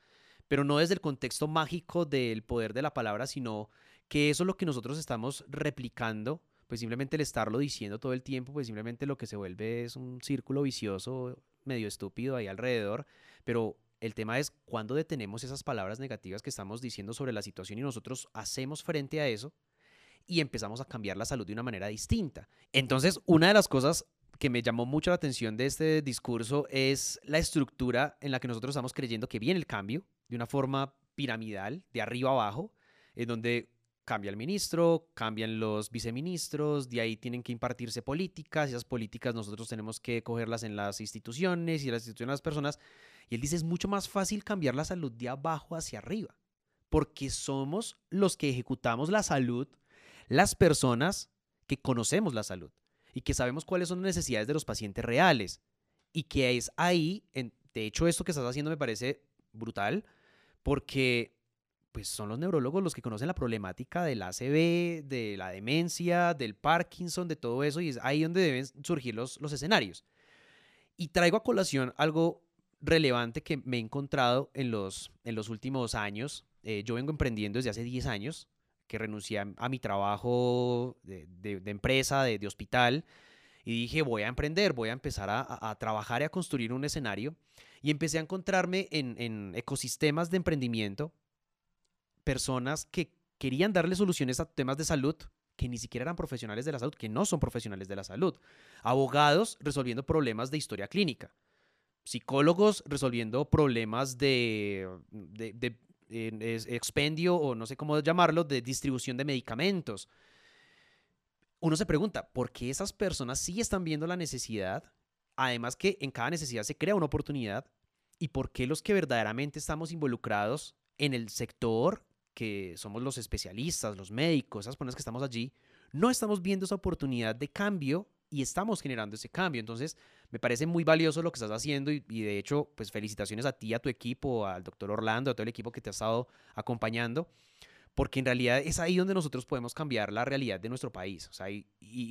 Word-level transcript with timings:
pero 0.49 0.65
no 0.65 0.79
desde 0.79 0.95
el 0.95 1.01
contexto 1.01 1.49
mágico 1.49 2.05
del 2.05 2.43
poder 2.43 2.73
de 2.73 2.83
la 2.83 2.95
palabra, 2.95 3.27
sino 3.27 3.71
que 4.09 4.31
eso 4.31 4.43
es 4.43 4.47
lo 4.47 4.57
que 4.57 4.67
nosotros 4.67 4.99
estamos 4.99 5.45
replicando, 5.49 6.43
pues 6.67 6.81
simplemente 6.81 7.17
el 7.17 7.23
estarlo 7.23 7.59
diciendo 7.59 7.99
todo 7.99 8.13
el 8.13 8.23
tiempo, 8.23 8.53
pues 8.53 8.67
simplemente 8.67 9.07
lo 9.07 9.17
que 9.17 9.27
se 9.27 9.37
vuelve 9.37 9.85
es 9.85 9.97
un 9.97 10.21
círculo 10.23 10.63
vicioso 10.63 11.39
medio 11.65 11.89
estúpido 11.89 12.37
ahí 12.37 12.47
alrededor, 12.47 13.07
pero 13.45 13.77
el 14.01 14.15
tema 14.15 14.39
es 14.39 14.51
cuándo 14.65 14.95
detenemos 14.95 15.45
esas 15.45 15.63
palabras 15.63 16.01
negativas 16.01 16.43
que 16.43 16.51
estamos 16.51 16.81
diciendo 16.81 17.15
sobre 17.15 17.33
la 17.33 17.41
situación 17.41 17.79
y 17.79 17.83
nosotros 17.83 18.29
hacemos 18.33 18.83
frente 18.83 19.21
a 19.21 19.29
eso 19.29 19.53
y 20.27 20.41
empezamos 20.41 20.81
a 20.81 20.85
cambiar 20.85 21.17
la 21.17 21.25
salud 21.25 21.47
de 21.47 21.53
una 21.53 21.63
manera 21.63 21.87
distinta. 21.87 22.49
Entonces, 22.73 23.21
una 23.27 23.49
de 23.49 23.55
las 23.55 23.69
cosas 23.69 24.05
que 24.39 24.51
me 24.51 24.63
llamó 24.63 24.87
mucho 24.87 25.11
la 25.11 25.17
atención 25.17 25.57
de 25.57 25.67
este 25.67 26.03
discurso 26.03 26.67
es 26.69 27.21
la 27.23 27.39
estructura 27.39 28.19
en 28.21 28.33
la 28.33 28.41
que 28.41 28.49
nosotros 28.49 28.73
estamos 28.73 28.93
creyendo 28.93 29.29
que 29.29 29.39
viene 29.39 29.59
el 29.59 29.67
cambio, 29.67 30.05
de 30.33 30.37
una 30.37 30.47
forma 30.47 30.95
piramidal, 31.15 31.85
de 31.93 32.01
arriba 32.01 32.31
abajo, 32.31 32.73
en 33.15 33.29
donde 33.29 33.69
cambia 34.07 34.31
el 34.31 34.39
ministro, 34.39 35.11
cambian 35.13 35.61
los 35.61 35.91
viceministros, 35.91 36.89
de 36.89 37.03
ahí 37.03 37.19
tienen 37.19 37.43
que 37.43 37.53
impartirse 37.53 38.01
políticas, 38.01 38.71
y 38.71 38.73
esas 38.73 38.87
políticas 38.87 39.35
nosotros 39.35 39.69
tenemos 39.69 40.01
que 40.01 40.23
cogerlas 40.23 40.63
en 40.63 40.75
las 40.75 41.03
instituciones 41.03 41.85
y 41.85 41.91
las 41.91 42.01
instituciones 42.05 42.31
de 42.31 42.33
las 42.33 42.41
personas. 42.41 42.79
Y 43.29 43.35
él 43.35 43.43
dice, 43.43 43.57
es 43.57 43.63
mucho 43.63 43.89
más 43.89 44.09
fácil 44.09 44.43
cambiar 44.43 44.75
la 44.75 44.87
salud 44.87 45.13
de 45.13 45.29
abajo 45.29 45.77
hacia 45.77 45.99
arriba, 45.99 46.35
porque 46.89 47.29
somos 47.29 47.99
los 48.09 48.39
que 48.39 48.49
ejecutamos 48.49 49.11
la 49.11 49.23
salud, 49.23 49.69
las 50.29 50.55
personas 50.55 51.29
que 51.67 51.77
conocemos 51.77 52.33
la 52.33 52.43
salud 52.43 52.71
y 53.13 53.21
que 53.21 53.35
sabemos 53.35 53.67
cuáles 53.67 53.89
son 53.89 54.01
las 54.01 54.17
necesidades 54.17 54.49
de 54.49 54.55
los 54.55 54.65
pacientes 54.65 55.05
reales. 55.05 55.61
Y 56.11 56.23
que 56.23 56.57
es 56.57 56.71
ahí, 56.79 57.23
en, 57.35 57.53
de 57.75 57.85
hecho 57.85 58.07
esto 58.07 58.25
que 58.25 58.33
estás 58.33 58.47
haciendo 58.47 58.71
me 58.71 58.79
parece 58.79 59.23
brutal, 59.53 60.07
porque 60.63 61.35
pues 61.93 62.09
son 62.09 62.31
los 62.31 62.39
neurólogos 62.39 62.83
los 62.83 62.95
que 62.95 63.03
conocen 63.03 63.29
la 63.29 63.35
problemática 63.35 64.03
del 64.03 64.23
ACV, 64.23 65.05
de 65.05 65.35
la 65.37 65.51
demencia, 65.51 66.33
del 66.33 66.55
Parkinson, 66.55 67.29
de 67.29 67.37
todo 67.37 67.63
eso, 67.65 67.81
y 67.81 67.91
es 67.91 67.99
ahí 68.03 68.23
donde 68.23 68.41
deben 68.41 68.67
surgir 68.83 69.15
los, 69.15 69.39
los 69.41 69.53
escenarios. 69.53 70.05
Y 70.97 71.09
traigo 71.09 71.37
a 71.37 71.43
colación 71.43 71.93
algo 71.97 72.43
relevante 72.81 73.43
que 73.43 73.59
me 73.59 73.77
he 73.77 73.81
encontrado 73.81 74.51
en 74.55 74.71
los, 74.71 75.13
en 75.25 75.35
los 75.35 75.49
últimos 75.51 75.95
años. 75.95 76.45
Eh, 76.63 76.83
yo 76.85 76.95
vengo 76.95 77.11
emprendiendo 77.11 77.59
desde 77.59 77.71
hace 77.71 77.83
10 77.83 78.07
años, 78.07 78.49
que 78.87 78.99
renuncié 78.99 79.39
a, 79.39 79.69
mi 79.69 79.79
trabajo 79.79 80.99
de, 81.03 81.27
de, 81.27 81.71
empresa, 81.71 82.25
de, 82.25 82.39
de, 82.39 82.47
hospital, 82.47 83.05
y 83.65 83.83
dije, 83.83 84.03
voy 84.03 84.23
a 84.23 84.29
emprender, 84.29 84.73
voy 84.73 84.89
a 84.89 84.93
empezar 84.93 85.31
a, 85.31 85.47
a 85.71 85.79
trabajar 85.79 86.23
y 86.23 86.25
a 86.25 86.29
construir 86.29 86.73
un 86.73 86.85
escenario 86.85 87.35
y 87.83 87.91
empecé 87.91 88.19
a 88.19 88.23
encontrarme 88.23 88.89
en, 88.91 89.53
ecosistemas 89.57 90.31
de 90.31 90.39
emprendimiento 90.39 91.13
personas 92.25 92.87
que 92.87 93.13
querían 93.39 93.73
darle 93.73 93.97
soluciones 93.97 94.39
a 94.39 94.47
temas 94.47 94.79
de 94.79 94.85
salud 94.85 95.17
que 95.57 95.69
ni 95.69 95.77
siquiera 95.77 96.05
eran 96.05 96.17
profesionales 96.17 96.65
de 96.65 96.73
la 96.73 96.79
salud, 96.79 96.95
que 96.95 97.09
no 97.09 97.27
son 97.27 97.39
profesionales 97.39 97.87
de 97.87 97.95
la 97.95 98.05
salud. 98.05 98.35
Abogados 98.83 99.59
resolviendo 99.61 100.07
problemas 100.07 100.51
de 100.51 100.57
historia 100.57 100.89
clínica. 100.89 101.35
Psicólogos 102.05 102.83
resolviendo 102.87 103.45
problemas 103.51 104.17
de, 104.17 104.89
de, 105.11 105.77
expendio 106.09 107.37
o 107.37 107.55
no 107.55 107.67
sé 107.67 107.77
cómo 107.77 108.01
llamarlo, 108.01 108.45
de 108.45 108.63
distribución 108.63 109.17
de 109.17 109.25
medicamentos. 109.25 110.09
Uno 111.63 111.77
se 111.77 111.87
pregunta, 111.87 112.29
¿por 112.29 112.53
qué 112.53 112.69
esas 112.69 112.93
personas 112.93 113.41
sí 113.41 113.61
están 113.61 113.85
viendo 113.85 114.07
la 114.07 114.17
necesidad 114.17 114.85
Además 115.37 115.77
que 115.77 115.97
en 116.01 116.11
cada 116.11 116.31
necesidad 116.31 116.63
se 116.63 116.77
crea 116.77 116.95
una 116.95 117.07
oportunidad. 117.07 117.67
Y 118.19 118.29
por 118.29 118.53
qué 118.53 118.67
los 118.67 118.83
que 118.83 118.93
verdaderamente 118.93 119.59
estamos 119.59 119.91
involucrados 119.93 120.77
en 120.99 121.15
el 121.15 121.29
sector, 121.29 122.05
que 122.35 122.75
somos 122.77 123.03
los 123.03 123.19
especialistas, 123.19 123.97
los 123.97 124.11
médicos, 124.11 124.65
esas 124.67 124.77
personas 124.77 124.95
que 124.95 125.01
estamos 125.01 125.23
allí, 125.23 125.53
no 125.93 126.11
estamos 126.11 126.41
viendo 126.41 126.65
esa 126.65 126.77
oportunidad 126.77 127.35
de 127.35 127.49
cambio 127.49 128.07
y 128.31 128.43
estamos 128.43 128.81
generando 128.81 129.17
ese 129.17 129.29
cambio. 129.29 129.61
Entonces, 129.61 129.97
me 130.31 130.39
parece 130.39 130.67
muy 130.67 130.85
valioso 130.85 131.23
lo 131.23 131.33
que 131.33 131.37
estás 131.37 131.51
haciendo 131.51 131.91
y, 131.91 132.01
de 132.01 132.39
hecho, 132.39 132.71
pues 132.75 132.91
felicitaciones 132.91 133.45
a 133.45 133.53
ti, 133.53 133.75
a 133.75 133.79
tu 133.79 133.89
equipo, 133.89 134.47
al 134.47 134.63
doctor 134.63 134.91
Orlando, 134.91 135.31
a 135.31 135.35
todo 135.35 135.43
el 135.43 135.49
equipo 135.49 135.73
que 135.73 135.81
te 135.81 135.91
ha 135.91 135.93
estado 135.93 136.29
acompañando, 136.55 137.29
porque 137.95 138.21
en 138.21 138.27
realidad 138.27 138.59
es 138.59 138.79
ahí 138.79 138.97
donde 138.97 139.15
nosotros 139.15 139.47
podemos 139.47 139.75
cambiar 139.75 140.13
la 140.13 140.25
realidad 140.25 140.59
de 140.61 140.69
nuestro 140.69 140.91
país, 140.91 141.29
o 141.29 141.33
sea, 141.33 141.51
y, 141.51 141.67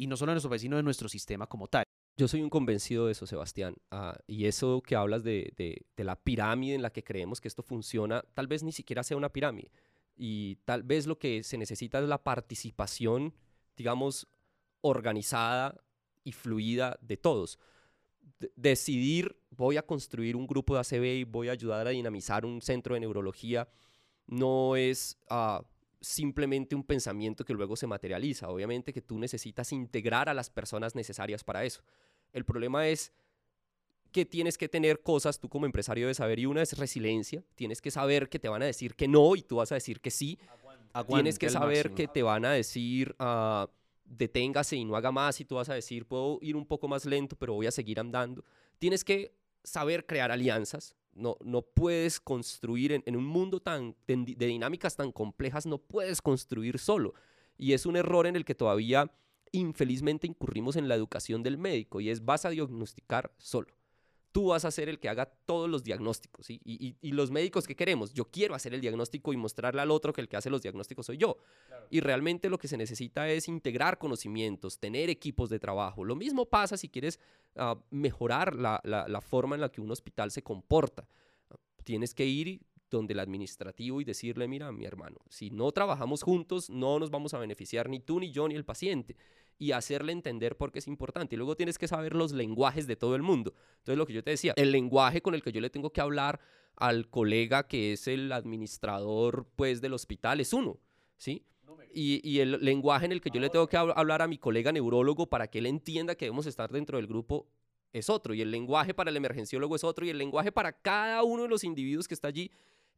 no 0.07 0.17
solo 0.17 0.31
de 0.31 0.35
nuestro 0.35 0.49
país, 0.49 0.61
sino 0.61 0.77
de 0.77 0.83
nuestro 0.83 1.09
sistema 1.09 1.47
como 1.47 1.67
tal 1.67 1.85
Yo 2.17 2.27
soy 2.27 2.41
un 2.41 2.49
convencido 2.49 3.07
de 3.07 3.13
eso, 3.13 3.25
Sebastián. 3.25 3.75
Ah, 3.89 4.17
y 4.27 4.45
eso 4.45 4.81
que 4.81 4.95
hablas 4.95 5.23
de, 5.23 5.53
de, 5.57 6.03
la 6.03 6.15
pirámide 6.15 6.75
en 6.75 6.81
la 6.81 6.91
que 6.91 7.03
creemos 7.03 7.41
que 7.41 7.47
esto 7.47 7.63
funciona, 7.63 8.23
tal 8.33 8.47
vez 8.47 8.63
ni 8.63 8.71
siquiera 8.71 9.03
sea 9.03 9.17
una 9.17 9.29
pirámide. 9.29 9.71
Y 10.15 10.57
tal 10.65 10.83
vez 10.83 11.07
lo 11.07 11.17
que 11.17 11.43
se 11.43 11.57
necesita 11.57 11.99
es 11.99 12.07
la 12.07 12.23
participación, 12.23 13.33
digamos, 13.75 14.27
organizada 14.81 15.81
y 16.23 16.31
fluida 16.33 16.97
de 17.01 17.17
todos. 17.17 17.59
decidir, 18.55 19.37
voy 19.49 19.77
a 19.77 19.85
construir 19.85 20.35
un 20.35 20.47
grupo 20.47 20.73
de 20.73 20.81
ACB 20.81 21.03
y 21.03 21.23
voy 21.23 21.49
a 21.49 21.53
ayudar 21.53 21.87
a 21.87 21.91
dinamizar 21.91 22.45
un 22.45 22.61
centro 22.61 22.95
de 22.95 23.01
neurología, 23.01 23.67
no 24.31 24.75
es 24.75 25.17
ah, 25.29 25.61
simplemente 25.99 26.73
un 26.73 26.83
pensamiento 26.83 27.45
que 27.45 27.53
luego 27.53 27.75
se 27.75 27.85
materializa. 27.85 28.49
Obviamente 28.49 28.93
que 28.93 29.01
tú 29.01 29.19
necesitas 29.19 29.71
integrar 29.71 30.29
a 30.29 30.33
las 30.33 30.49
personas 30.49 30.95
necesarias 30.95 31.43
para 31.43 31.63
eso. 31.63 31.83
El 32.33 32.45
problema 32.45 32.87
es 32.87 33.11
que 34.11 34.25
tienes 34.25 34.57
que 34.57 34.69
tener 34.69 35.03
cosas, 35.03 35.39
tú 35.39 35.49
como 35.49 35.65
empresario 35.65 36.07
de 36.07 36.13
saber, 36.13 36.39
y 36.39 36.45
una 36.45 36.61
es 36.61 36.77
resiliencia, 36.77 37.43
tienes 37.55 37.81
que 37.81 37.91
saber 37.91 38.29
que 38.29 38.39
te 38.39 38.49
van 38.49 38.61
a 38.61 38.65
decir 38.65 38.95
que 38.95 39.07
no 39.07 39.35
y 39.35 39.41
tú 39.41 39.57
vas 39.57 39.71
a 39.71 39.75
decir 39.75 40.01
que 40.01 40.11
sí. 40.11 40.39
tienes 41.07 41.37
que 41.37 41.49
saber 41.49 41.91
que 41.91 42.07
te 42.07 42.23
van 42.23 42.45
a 42.45 42.51
decir, 42.51 43.15
uh, 43.19 43.67
deténgase 44.05 44.77
y 44.77 44.85
no 44.85 44.95
haga 44.95 45.11
más 45.11 45.39
y 45.41 45.45
tú 45.45 45.55
vas 45.55 45.69
a 45.69 45.73
decir, 45.73 46.05
puedo 46.05 46.39
ir 46.41 46.55
un 46.55 46.65
poco 46.65 46.87
más 46.87 47.05
lento, 47.05 47.35
pero 47.35 47.53
voy 47.53 47.67
a 47.67 47.71
seguir 47.71 47.99
andando. 47.99 48.43
Tienes 48.79 49.03
que 49.03 49.33
saber 49.63 50.05
crear 50.05 50.31
alianzas, 50.31 50.95
no, 51.13 51.37
no 51.43 51.61
puedes 51.61 52.19
construir 52.19 53.03
en, 53.05 53.15
un 53.15 53.25
mundo 53.25 53.59
tan, 53.59 53.95
de, 54.07 54.35
dinámicas 54.35 54.95
tan 54.95 55.11
complejas, 55.11 55.65
no 55.65 55.77
puedes 55.77 56.21
construir 56.21 56.79
solo. 56.79 57.13
Y 57.57 57.73
es 57.73 57.85
un 57.85 57.95
error 57.95 58.27
en 58.27 58.35
el 58.35 58.45
que 58.45 58.55
todavía 58.55 59.11
infelizmente 59.51 60.27
incurrimos 60.27 60.75
en 60.75 60.87
la 60.87 60.95
educación 60.95 61.43
del 61.43 61.57
médico 61.57 61.99
y 61.99 62.09
es 62.09 62.23
vas 62.23 62.45
a 62.45 62.49
diagnosticar 62.49 63.33
solo 63.37 63.67
tú 64.31 64.47
vas 64.47 64.65
a 64.65 64.71
ser 64.71 64.89
el 64.89 64.99
que 64.99 65.09
haga 65.09 65.25
todos 65.25 65.69
los 65.69 65.83
diagnósticos. 65.83 66.47
Y, 66.49 66.95
los 67.11 67.31
médicos 67.31 67.67
que 67.67 67.75
queremos, 67.75 68.13
yo 68.13 68.25
quiero 68.25 68.55
hacer 68.55 68.73
el 68.73 68.81
diagnóstico 68.81 69.33
y 69.33 69.37
mostrarle 69.37 69.81
al 69.81 69.91
otro 69.91 70.13
que 70.13 70.21
el 70.21 70.29
que 70.29 70.37
hace 70.37 70.49
los 70.49 70.61
diagnósticos 70.61 71.05
soy 71.05 71.17
yo. 71.17 71.37
Y 71.89 71.99
realmente 71.99 72.49
lo 72.49 72.57
que 72.57 72.67
se 72.67 72.77
necesita 72.77 73.29
es 73.29 73.47
integrar 73.47 73.97
conocimientos, 73.97 74.79
tener 74.79 75.09
equipos 75.09 75.49
de 75.49 75.59
trabajo. 75.59 76.05
Lo 76.05 76.15
mismo 76.15 76.45
pasa 76.45 76.77
si 76.77 76.89
quieres 76.89 77.19
ah, 77.55 77.77
mejorar 77.89 78.55
la, 78.55 78.81
la, 78.83 79.21
forma 79.21 79.55
en 79.55 79.61
la 79.61 79.69
que 79.69 79.81
un 79.81 79.91
hospital 79.91 80.31
se 80.31 80.41
comporta. 80.41 81.07
Tienes 81.83 82.13
que 82.13 82.25
ir 82.25 82.61
donde 82.89 83.13
el 83.13 83.19
administrativo 83.19 84.01
y 84.01 84.03
decirle, 84.03 84.47
mira, 84.47 84.71
mi 84.71 84.85
hermano, 84.85 85.17
si 85.29 85.49
no 85.49 85.71
trabajamos 85.71 86.23
juntos, 86.23 86.69
no 86.69 86.99
nos 86.99 87.09
vamos 87.09 87.33
a 87.33 87.39
beneficiar 87.39 87.89
ni 87.89 87.99
tú, 87.99 88.19
ni 88.19 88.31
yo, 88.31 88.47
ni 88.47 88.55
el 88.55 88.65
paciente 88.65 89.15
y 89.61 89.73
hacerle 89.73 90.11
entender 90.11 90.57
por 90.57 90.71
qué 90.71 90.79
es 90.79 90.87
importante. 90.87 91.35
Y 91.35 91.37
luego 91.37 91.55
tienes 91.55 91.77
que 91.77 91.87
saber 91.87 92.15
los 92.15 92.31
lenguajes 92.31 92.87
de 92.87 92.95
todo 92.95 93.15
el 93.15 93.21
mundo. 93.21 93.53
Entonces, 93.77 93.95
lo 93.95 94.07
que 94.07 94.13
yo 94.13 94.23
te 94.23 94.31
decía, 94.31 94.53
el 94.55 94.71
lenguaje 94.71 95.21
con 95.21 95.35
el 95.35 95.43
que 95.43 95.51
yo 95.51 95.61
le 95.61 95.69
tengo 95.69 95.93
que 95.93 96.01
hablar 96.01 96.39
al 96.75 97.09
colega 97.09 97.67
que 97.67 97.93
es 97.93 98.07
el 98.07 98.31
administrador 98.31 99.45
pues 99.55 99.79
del 99.79 99.93
hospital 99.93 100.39
es 100.39 100.51
uno, 100.51 100.79
¿sí? 101.17 101.45
Y, 101.93 102.27
y, 102.27 102.39
el 102.39 102.53
lenguaje 102.65 103.05
en 103.05 103.11
el 103.11 103.21
que 103.21 103.29
yo 103.29 103.39
le 103.39 103.51
tengo 103.51 103.67
que 103.67 103.77
hablar 103.77 104.23
a 104.23 104.27
mi 104.27 104.39
colega 104.39 104.71
neurólogo 104.71 105.29
para 105.29 105.47
que 105.47 105.59
él 105.59 105.67
entienda 105.67 106.15
que 106.15 106.25
debemos 106.25 106.47
estar 106.47 106.71
dentro 106.71 106.97
del 106.97 107.05
grupo 107.05 107.47
es 107.93 108.09
otro. 108.09 108.33
Y 108.33 108.41
el 108.41 108.49
lenguaje 108.49 108.95
para 108.95 109.11
el 109.11 109.17
emergenciólogo 109.17 109.75
es 109.75 109.83
otro. 109.83 110.05
Y 110.05 110.09
el 110.09 110.17
lenguaje 110.17 110.51
para 110.51 110.71
cada 110.71 111.21
uno 111.21 111.43
de 111.43 111.49
los 111.49 111.63
individuos 111.63 112.07
que 112.07 112.15
está 112.15 112.29
allí 112.29 112.49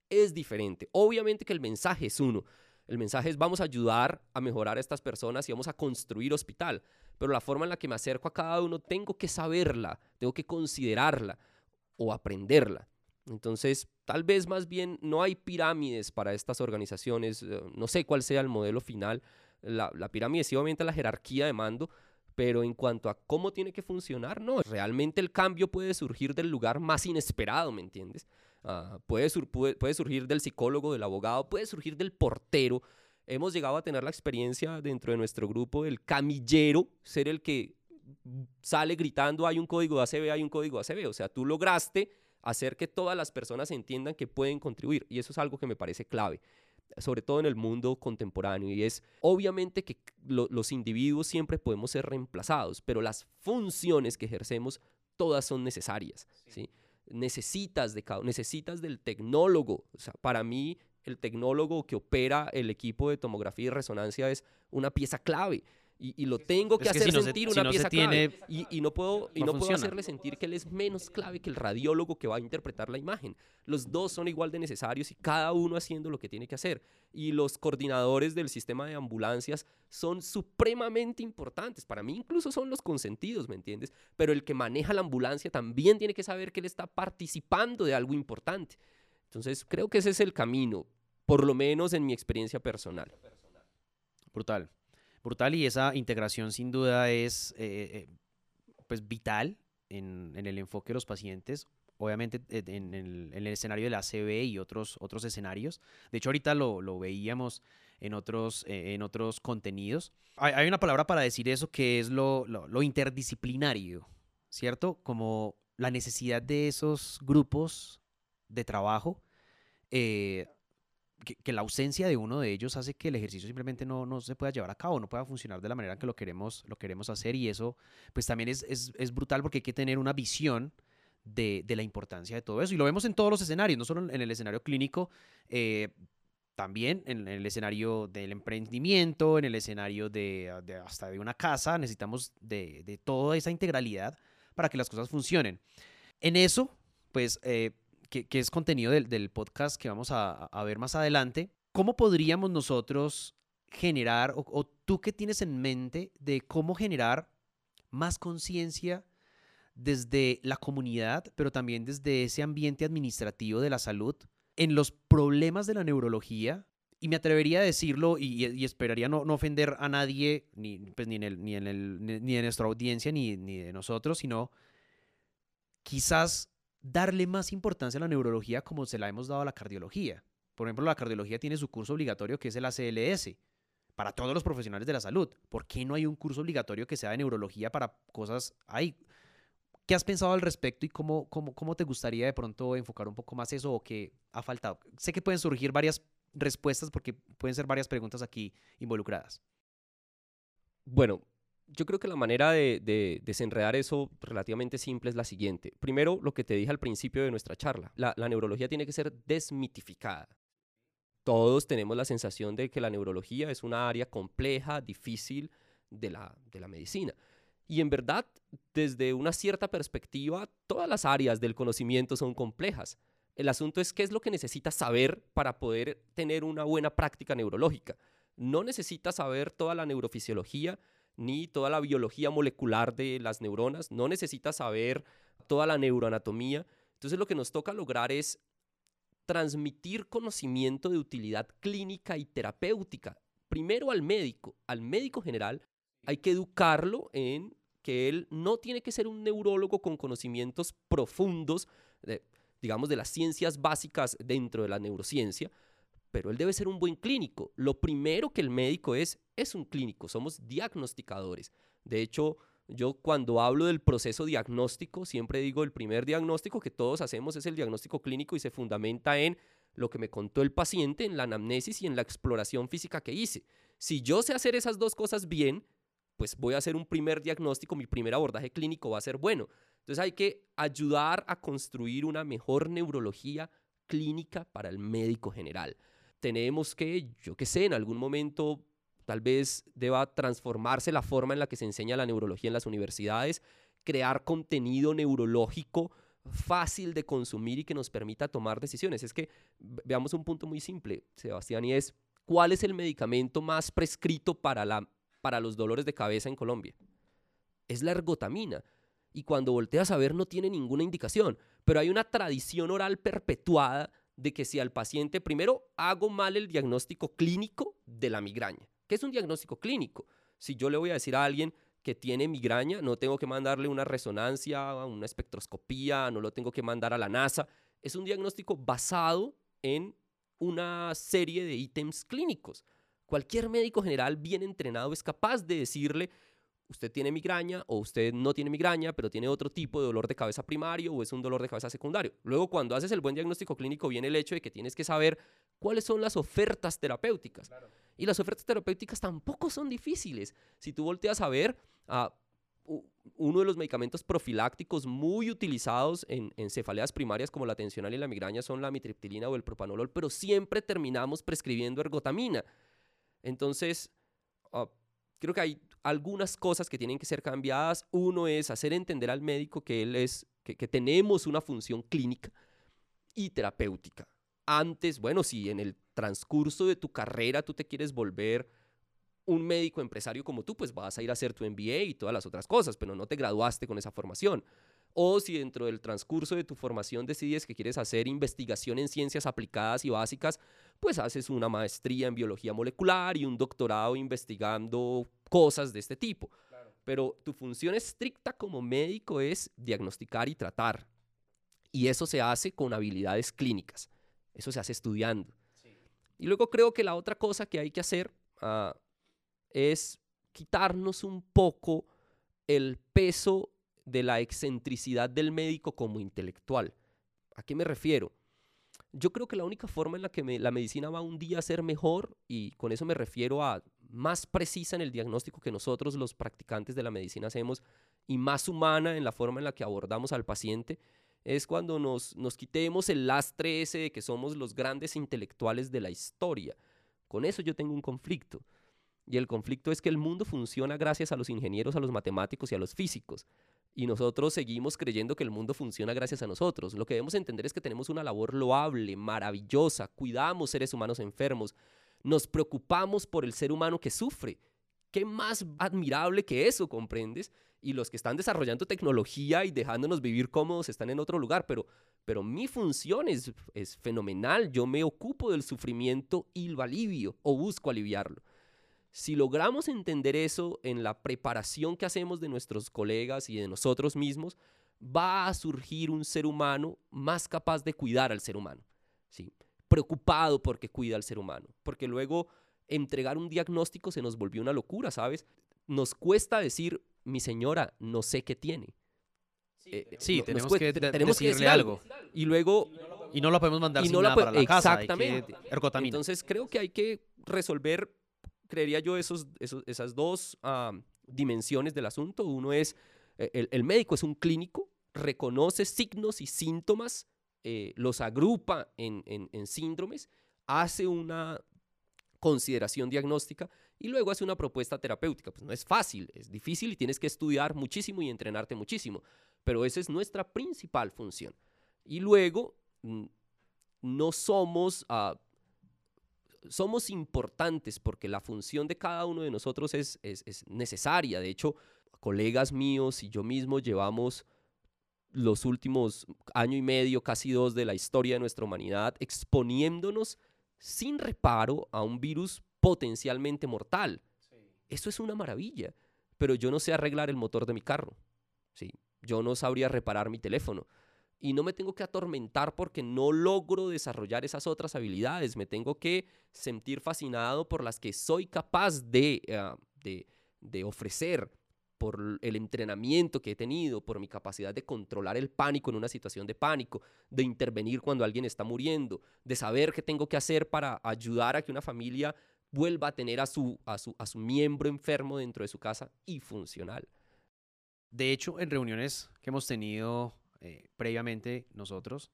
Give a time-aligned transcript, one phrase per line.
[0.10, 0.88] es diferente.
[0.93, 2.45] Obviamente que el mensaje es uno.
[2.88, 6.34] El mensaje es vamos a ayudar a mejorar a estas personas y vamos a construir
[6.34, 6.84] hospital.
[7.17, 10.34] Pero la forma en la que me acerco a cada uno tengo que saberla, tengo
[10.34, 11.38] que considerarla
[11.96, 12.88] o aprenderla.
[13.26, 17.43] Entonces, tal vez más bien no hay pirámides para estas organizaciones.
[17.43, 19.22] Eh, no sé cuál sea el modelo final.
[19.62, 21.89] La, la pirámide sí, obviamente la jerarquía de mando,
[22.36, 26.50] pero en cuanto a cómo tiene que funcionar, no, realmente el cambio puede surgir del
[26.50, 28.28] lugar más inesperado, ¿me entiendes?
[28.63, 29.30] Ah, puede,
[29.76, 32.82] puede, surgir del psicólogo, del abogado, puede surgir del portero.
[33.28, 37.76] Hemos llegado a tener la experiencia dentro de nuestro grupo del camillero, ser el que
[38.62, 41.08] sale gritando hay un código de ACB, hay un código de ACB.
[41.08, 42.10] O sea, tú lograste
[42.41, 45.06] hacer que todas las personas entiendan que pueden contribuir.
[45.10, 46.41] Y eso es algo que me parece clave,
[46.97, 48.69] sobre todo en el mundo contemporáneo.
[48.69, 54.80] Y es obviamente que los individuos siempre podemos ser reemplazados, pero las funciones que ejercemos
[55.17, 56.28] todas son necesarias.
[56.47, 56.69] ¿sí?
[57.10, 59.86] Necesitas, de, necesitas del tecnólogo.
[60.22, 65.20] Para mí, el tecnólogo que opera el equipo de tomografía y resonancia es una pieza
[65.20, 65.63] clave.
[66.06, 68.38] Y, lo tengo que, hacer sentir una pieza clave.
[68.50, 71.56] Y, no puedo, y no puedo hacerle sentir que él es menos clave que el
[71.56, 73.38] radiólogo que va a interpretar la imagen.
[73.66, 76.84] Los dos son igual de necesarios y cada uno haciendo lo que tiene que hacer.
[77.13, 81.86] Y los coordinadores del sistema de ambulancias son supremamente importantes.
[81.86, 83.94] Para mí incluso son los consentidos, ¿me entiendes?
[84.18, 87.96] Pero el que maneja la ambulancia también tiene que saber que él está participando de
[87.96, 88.78] algo importante.
[89.28, 90.86] Entonces creo que ese es el camino,
[91.26, 93.10] por lo menos en mi experiencia personal.
[94.34, 94.70] Brutal
[95.23, 98.09] brutal y esa integración sin duda es eh, eh,
[98.88, 99.57] pues vital
[99.89, 104.59] en, el enfoque de los pacientes obviamente eh, en el, escenario de la CB y
[104.59, 105.79] otros, otros escenarios.
[106.12, 107.62] De hecho, ahorita lo, veíamos
[108.01, 110.12] en otros, en otros contenidos.
[110.36, 112.45] Hay, una palabra para decir eso que es lo,
[112.81, 114.05] interdisciplinario,
[114.49, 114.99] ¿cierto?
[115.03, 118.01] Como la necesidad de esos grupos
[118.49, 119.23] de trabajo
[121.23, 124.36] que, la ausencia de uno de ellos hace que el ejercicio simplemente no, no, se
[124.36, 127.09] pueda llevar a cabo, no pueda funcionar de la manera que lo queremos, lo queremos
[127.09, 127.77] hacer y eso
[128.13, 130.73] pues también es, es, es brutal porque hay que tener una visión
[131.23, 133.86] de, de, la importancia de todo eso y lo vemos en todos los escenarios, no
[133.86, 135.09] solo en el escenario clínico,
[135.49, 135.89] eh,
[136.55, 141.77] también en, el escenario del emprendimiento, en el escenario de, de hasta de una casa,
[141.77, 144.17] necesitamos de, de, toda esa integralidad
[144.53, 145.59] para que las cosas funcionen.
[146.21, 146.69] En eso,
[147.12, 147.71] pues eh,
[148.21, 153.36] que, es contenido del, podcast que vamos a, ver más adelante, ¿cómo podríamos nosotros
[153.69, 157.30] generar, o, tú qué tienes en mente de cómo generar
[157.89, 159.04] más conciencia
[159.73, 164.15] desde la comunidad, pero también desde ese ambiente administrativo de la salud,
[164.56, 166.67] en los problemas de la neurología?
[166.99, 171.23] Y me atrevería a decirlo y, esperaría no, ofender a nadie, ni, pues, ni, en
[171.23, 174.52] el, ni, en el, ni, en nuestra audiencia, ni, ni de nosotros, sino
[175.82, 176.53] quizás
[176.84, 180.24] darle más importancia a la neurología como se la hemos dado a la cardiología.
[180.54, 183.36] Por ejemplo, la cardiología tiene su curso obligatorio que es el ACLS
[183.96, 185.30] para todos los profesionales de la salud.
[185.50, 188.54] ¿Por qué no hay un curso obligatorio que sea de neurología para cosas?
[188.67, 188.96] Hay
[189.86, 193.15] ¿Qué has pensado al respecto y cómo, cómo, cómo te gustaría de pronto enfocar un
[193.15, 194.80] poco más eso o qué ha faltado?
[194.98, 196.02] Sé que pueden surgir varias
[196.34, 199.41] respuestas porque pueden ser varias preguntas aquí involucradas.
[200.86, 201.22] Bueno,
[201.67, 205.73] yo creo que la manera de, desenredar eso relativamente simple es la siguiente.
[205.80, 209.13] Primero, lo que te dije al principio de nuestra charla, la, neurología tiene que ser
[209.26, 210.30] desmitificada.
[211.23, 215.52] Todos tenemos la sensación de que la neurología es una área compleja, difícil
[215.89, 217.13] de la, de la medicina.
[217.67, 218.26] Y en verdad,
[218.73, 222.97] desde una cierta perspectiva, todas las áreas del conocimiento son complejas.
[223.36, 227.36] El asunto es qué es lo que necesitas saber para poder tener una buena práctica
[227.36, 227.97] neurológica.
[228.36, 230.78] No necesitas saber toda la neurofisiología,
[231.15, 235.04] ni toda la biología molecular de las neuronas, no necesitas saber
[235.47, 236.65] toda la neuroanatomía.
[236.93, 238.39] Entonces lo que nos toca lograr es
[239.26, 243.17] transmitir conocimiento de utilidad clínica y terapéutica.
[243.47, 245.62] Primero al médico, al médico general,
[246.06, 251.67] hay que educarlo en que él no tiene que ser un neurólogo con conocimientos profundos,
[252.62, 255.52] digamos, de las ciencias básicas dentro de la neurociencia,
[256.13, 257.52] pero él debe ser un buen clínico.
[257.56, 261.52] Lo primero que el médico es, es un clínico, somos diagnosticadores.
[261.84, 267.02] De hecho, yo cuando hablo del proceso diagnóstico, siempre digo el primer diagnóstico que todos
[267.02, 269.39] hacemos es el diagnóstico clínico y se fundamenta en
[269.73, 273.12] lo que me contó el paciente, en la anamnesis y en la exploración física que
[273.12, 273.43] hice.
[273.80, 275.65] Si yo sé hacer esas dos cosas bien,
[276.15, 279.49] pues voy a hacer un primer diagnóstico, mi primer abordaje clínico va a ser bueno.
[279.80, 283.49] Entonces hay que ayudar a construir una mejor neurología
[283.88, 285.76] clínica para el médico general
[286.23, 288.63] tenemos que, yo qué sé, en algún momento
[289.03, 292.65] tal vez deba transformarse la forma en la que se enseña la neurología en las
[292.65, 293.41] universidades,
[293.83, 295.91] crear contenido neurológico
[296.31, 299.03] fácil de consumir y que nos permita tomar decisiones.
[299.03, 299.27] Es que
[299.59, 304.63] veamos un punto muy simple, Sebastián, y es, ¿cuál es el medicamento más prescrito para,
[304.63, 304.88] la,
[305.19, 306.73] para los dolores de cabeza en Colombia?
[307.67, 308.63] Es la ergotamina.
[309.12, 313.91] Y cuando volteas a ver no tiene ninguna indicación, pero hay una tradición oral perpetuada
[314.15, 318.67] de que si al paciente, primero, hago mal el diagnóstico clínico de la migraña.
[318.88, 320.08] ¿Qué es un diagnóstico clínico?
[320.38, 323.67] Si yo le voy a decir a alguien que tiene migraña, no tengo que mandarle
[323.67, 327.47] una resonancia, una espectroscopía, no lo tengo que mandar a la NASA.
[327.82, 329.95] Es un diagnóstico basado en
[330.39, 332.63] una serie de ítems clínicos.
[333.06, 336.10] Cualquier médico general bien entrenado es capaz de decirle,
[336.67, 340.15] usted tiene migraña o usted no tiene migraña, pero tiene otro tipo de dolor de
[340.15, 342.13] cabeza primario o es un dolor de cabeza secundario.
[342.23, 345.17] Luego, cuando haces el buen diagnóstico clínico, viene el hecho de que tienes que saber
[345.60, 347.52] cuáles son las ofertas terapéuticas.
[347.97, 350.34] Y las ofertas terapéuticas tampoco son difíciles.
[350.58, 351.56] Si tú volteas a ver,
[351.88, 352.13] a
[353.15, 358.08] uno de los medicamentos profilácticos muy utilizados en, cefaleas primarias como la tensional y la
[358.08, 362.43] migraña son la mitriptilina o el propanolol, pero siempre terminamos prescribiendo ergotamina.
[363.21, 363.91] Entonces,
[364.54, 364.69] ah,
[365.19, 367.86] creo que hay algunas cosas que tienen que ser cambiadas.
[367.91, 372.32] Uno es hacer entender al médico que él es, que, tenemos una función clínica
[373.13, 374.08] y terapéutica.
[374.46, 378.50] Antes, bueno, si en el transcurso de tu carrera tú te quieres volver
[379.26, 382.12] un médico empresario como tú, pues vas a ir a hacer tu MBA y todas
[382.12, 384.43] las otras cosas, pero no te graduaste con esa formación.
[384.93, 389.26] O si dentro del transcurso de tu formación decides que quieres hacer investigación en ciencias
[389.26, 390.39] aplicadas y básicas,
[390.80, 396.30] pues haces una maestría en biología molecular y un doctorado investigando cosas de este tipo.
[396.84, 400.88] Pero tu función estricta como médico es diagnosticar y tratar.
[401.72, 403.89] Y eso se hace con habilidades clínicas.
[404.36, 405.34] Eso se hace estudiando.
[406.19, 408.76] Y luego creo que la otra cosa que hay que hacer ah,
[409.50, 409.98] es
[410.34, 411.88] quitarnos un poco
[412.46, 413.50] el peso
[413.86, 416.76] de la excentricidad del médico como intelectual.
[417.36, 418.12] ¿A qué me refiero?
[418.91, 421.41] Yo creo que la única forma en la que la medicina va un día a
[421.41, 425.95] ser mejor, y con eso me refiero a más precisa en el diagnóstico que nosotros
[425.95, 427.63] los practicantes de la medicina hacemos,
[428.08, 430.79] y más humana en la forma en la que abordamos al paciente,
[431.23, 435.79] es cuando nos, nos quitemos el lastre ese de que somos los grandes intelectuales de
[435.79, 436.58] la historia.
[437.08, 438.43] Con eso yo tengo un conflicto.
[439.06, 442.51] Y el conflicto es que el mundo funciona gracias a los ingenieros, a los matemáticos
[442.51, 443.25] y a los físicos
[443.75, 446.73] y nosotros seguimos creyendo que el mundo funciona gracias a nosotros.
[446.73, 451.56] Lo que debemos entender es que tenemos una labor loable, maravillosa, cuidamos seres humanos enfermos,
[452.04, 454.38] nos preocupamos por el ser humano que sufre.
[454.92, 457.32] ¿Qué más admirable que eso, comprendes?
[457.62, 461.66] Y los que están desarrollando tecnología y dejándonos vivir cómodos están en otro lugar, pero,
[462.06, 464.52] pero mi función es, es fenomenal.
[464.52, 468.22] Yo me ocupo del sufrimiento y lo alivio o busco aliviarlo.
[468.92, 473.96] Si logramos entender eso en la preparación que hacemos de nuestros colegas y de nosotros
[473.96, 474.38] mismos,
[474.80, 478.62] va a surgir un ser humano más capaz de cuidar al ser humano,
[479.10, 479.34] ¿sí?
[479.73, 482.27] Preocupado porque cuida al ser humano, porque luego
[482.67, 485.25] entregar un diagnóstico se nos volvió una locura, ¿sabes?
[485.65, 488.75] Nos cuesta decir, mi señora, no sé qué tiene.
[489.97, 491.81] sí, tenemos, que, tenemos que decirle algo.
[492.13, 492.69] Y luego...
[493.13, 494.73] Y no lo podemos mandar sin nada para la casa.
[494.73, 495.36] Exactamente.
[495.83, 497.91] Entonces creo que hay que resolver,
[498.47, 500.38] creería yo, esos, esas dos
[501.07, 502.25] dimensiones del asunto.
[502.25, 502.75] Uno es,
[503.17, 507.07] el, el médico es un clínico, reconoce signos y síntomas,
[507.43, 510.10] eh, los agrupa en, síndromes,
[510.47, 511.39] hace una
[512.19, 515.32] consideración diagnóstica y luego hace una propuesta terapéutica.
[515.32, 519.03] Pues no es fácil, es difícil y tienes que estudiar muchísimo y entrenarte muchísimo,
[519.43, 521.36] pero esa es nuestra principal función.
[521.84, 523.06] Y luego, mm,
[523.82, 524.86] no somos...
[524.89, 525.19] Ah,
[526.49, 531.21] somos importantes porque la función de cada uno de nosotros es, es necesaria.
[531.21, 531.56] De hecho,
[532.01, 534.25] colegas míos y yo mismo llevamos
[535.13, 540.17] los últimos año y medio, casi dos de la historia de nuestra humanidad, exponiéndonos
[540.58, 544.02] sin reparo a un virus potencialmente mortal.
[544.69, 545.76] Eso es una maravilla,
[546.17, 547.95] pero yo no sé arreglar el motor de mi carro.
[548.54, 548.71] ¿sí?
[549.02, 550.67] Yo no sabría reparar mi teléfono.
[551.19, 555.38] Y no me tengo que atormentar porque no logro desarrollar esas otras habilidades.
[555.38, 560.06] Me tengo que sentir fascinado por las que soy capaz de, ah, de,
[560.41, 561.32] de ofrecer
[561.84, 565.89] por el entrenamiento que he tenido, por mi capacidad de controlar el pánico en una
[565.89, 570.50] situación de pánico, de intervenir cuando alguien está muriendo, de saber qué tengo que hacer
[570.50, 572.15] para ayudar a que una familia
[572.52, 575.91] vuelva a tener a su, a su, a su miembro enfermo dentro de su casa
[576.06, 576.88] y funcional.
[577.91, 582.12] De hecho, en reuniones que hemos tenido eh, previamente nosotros,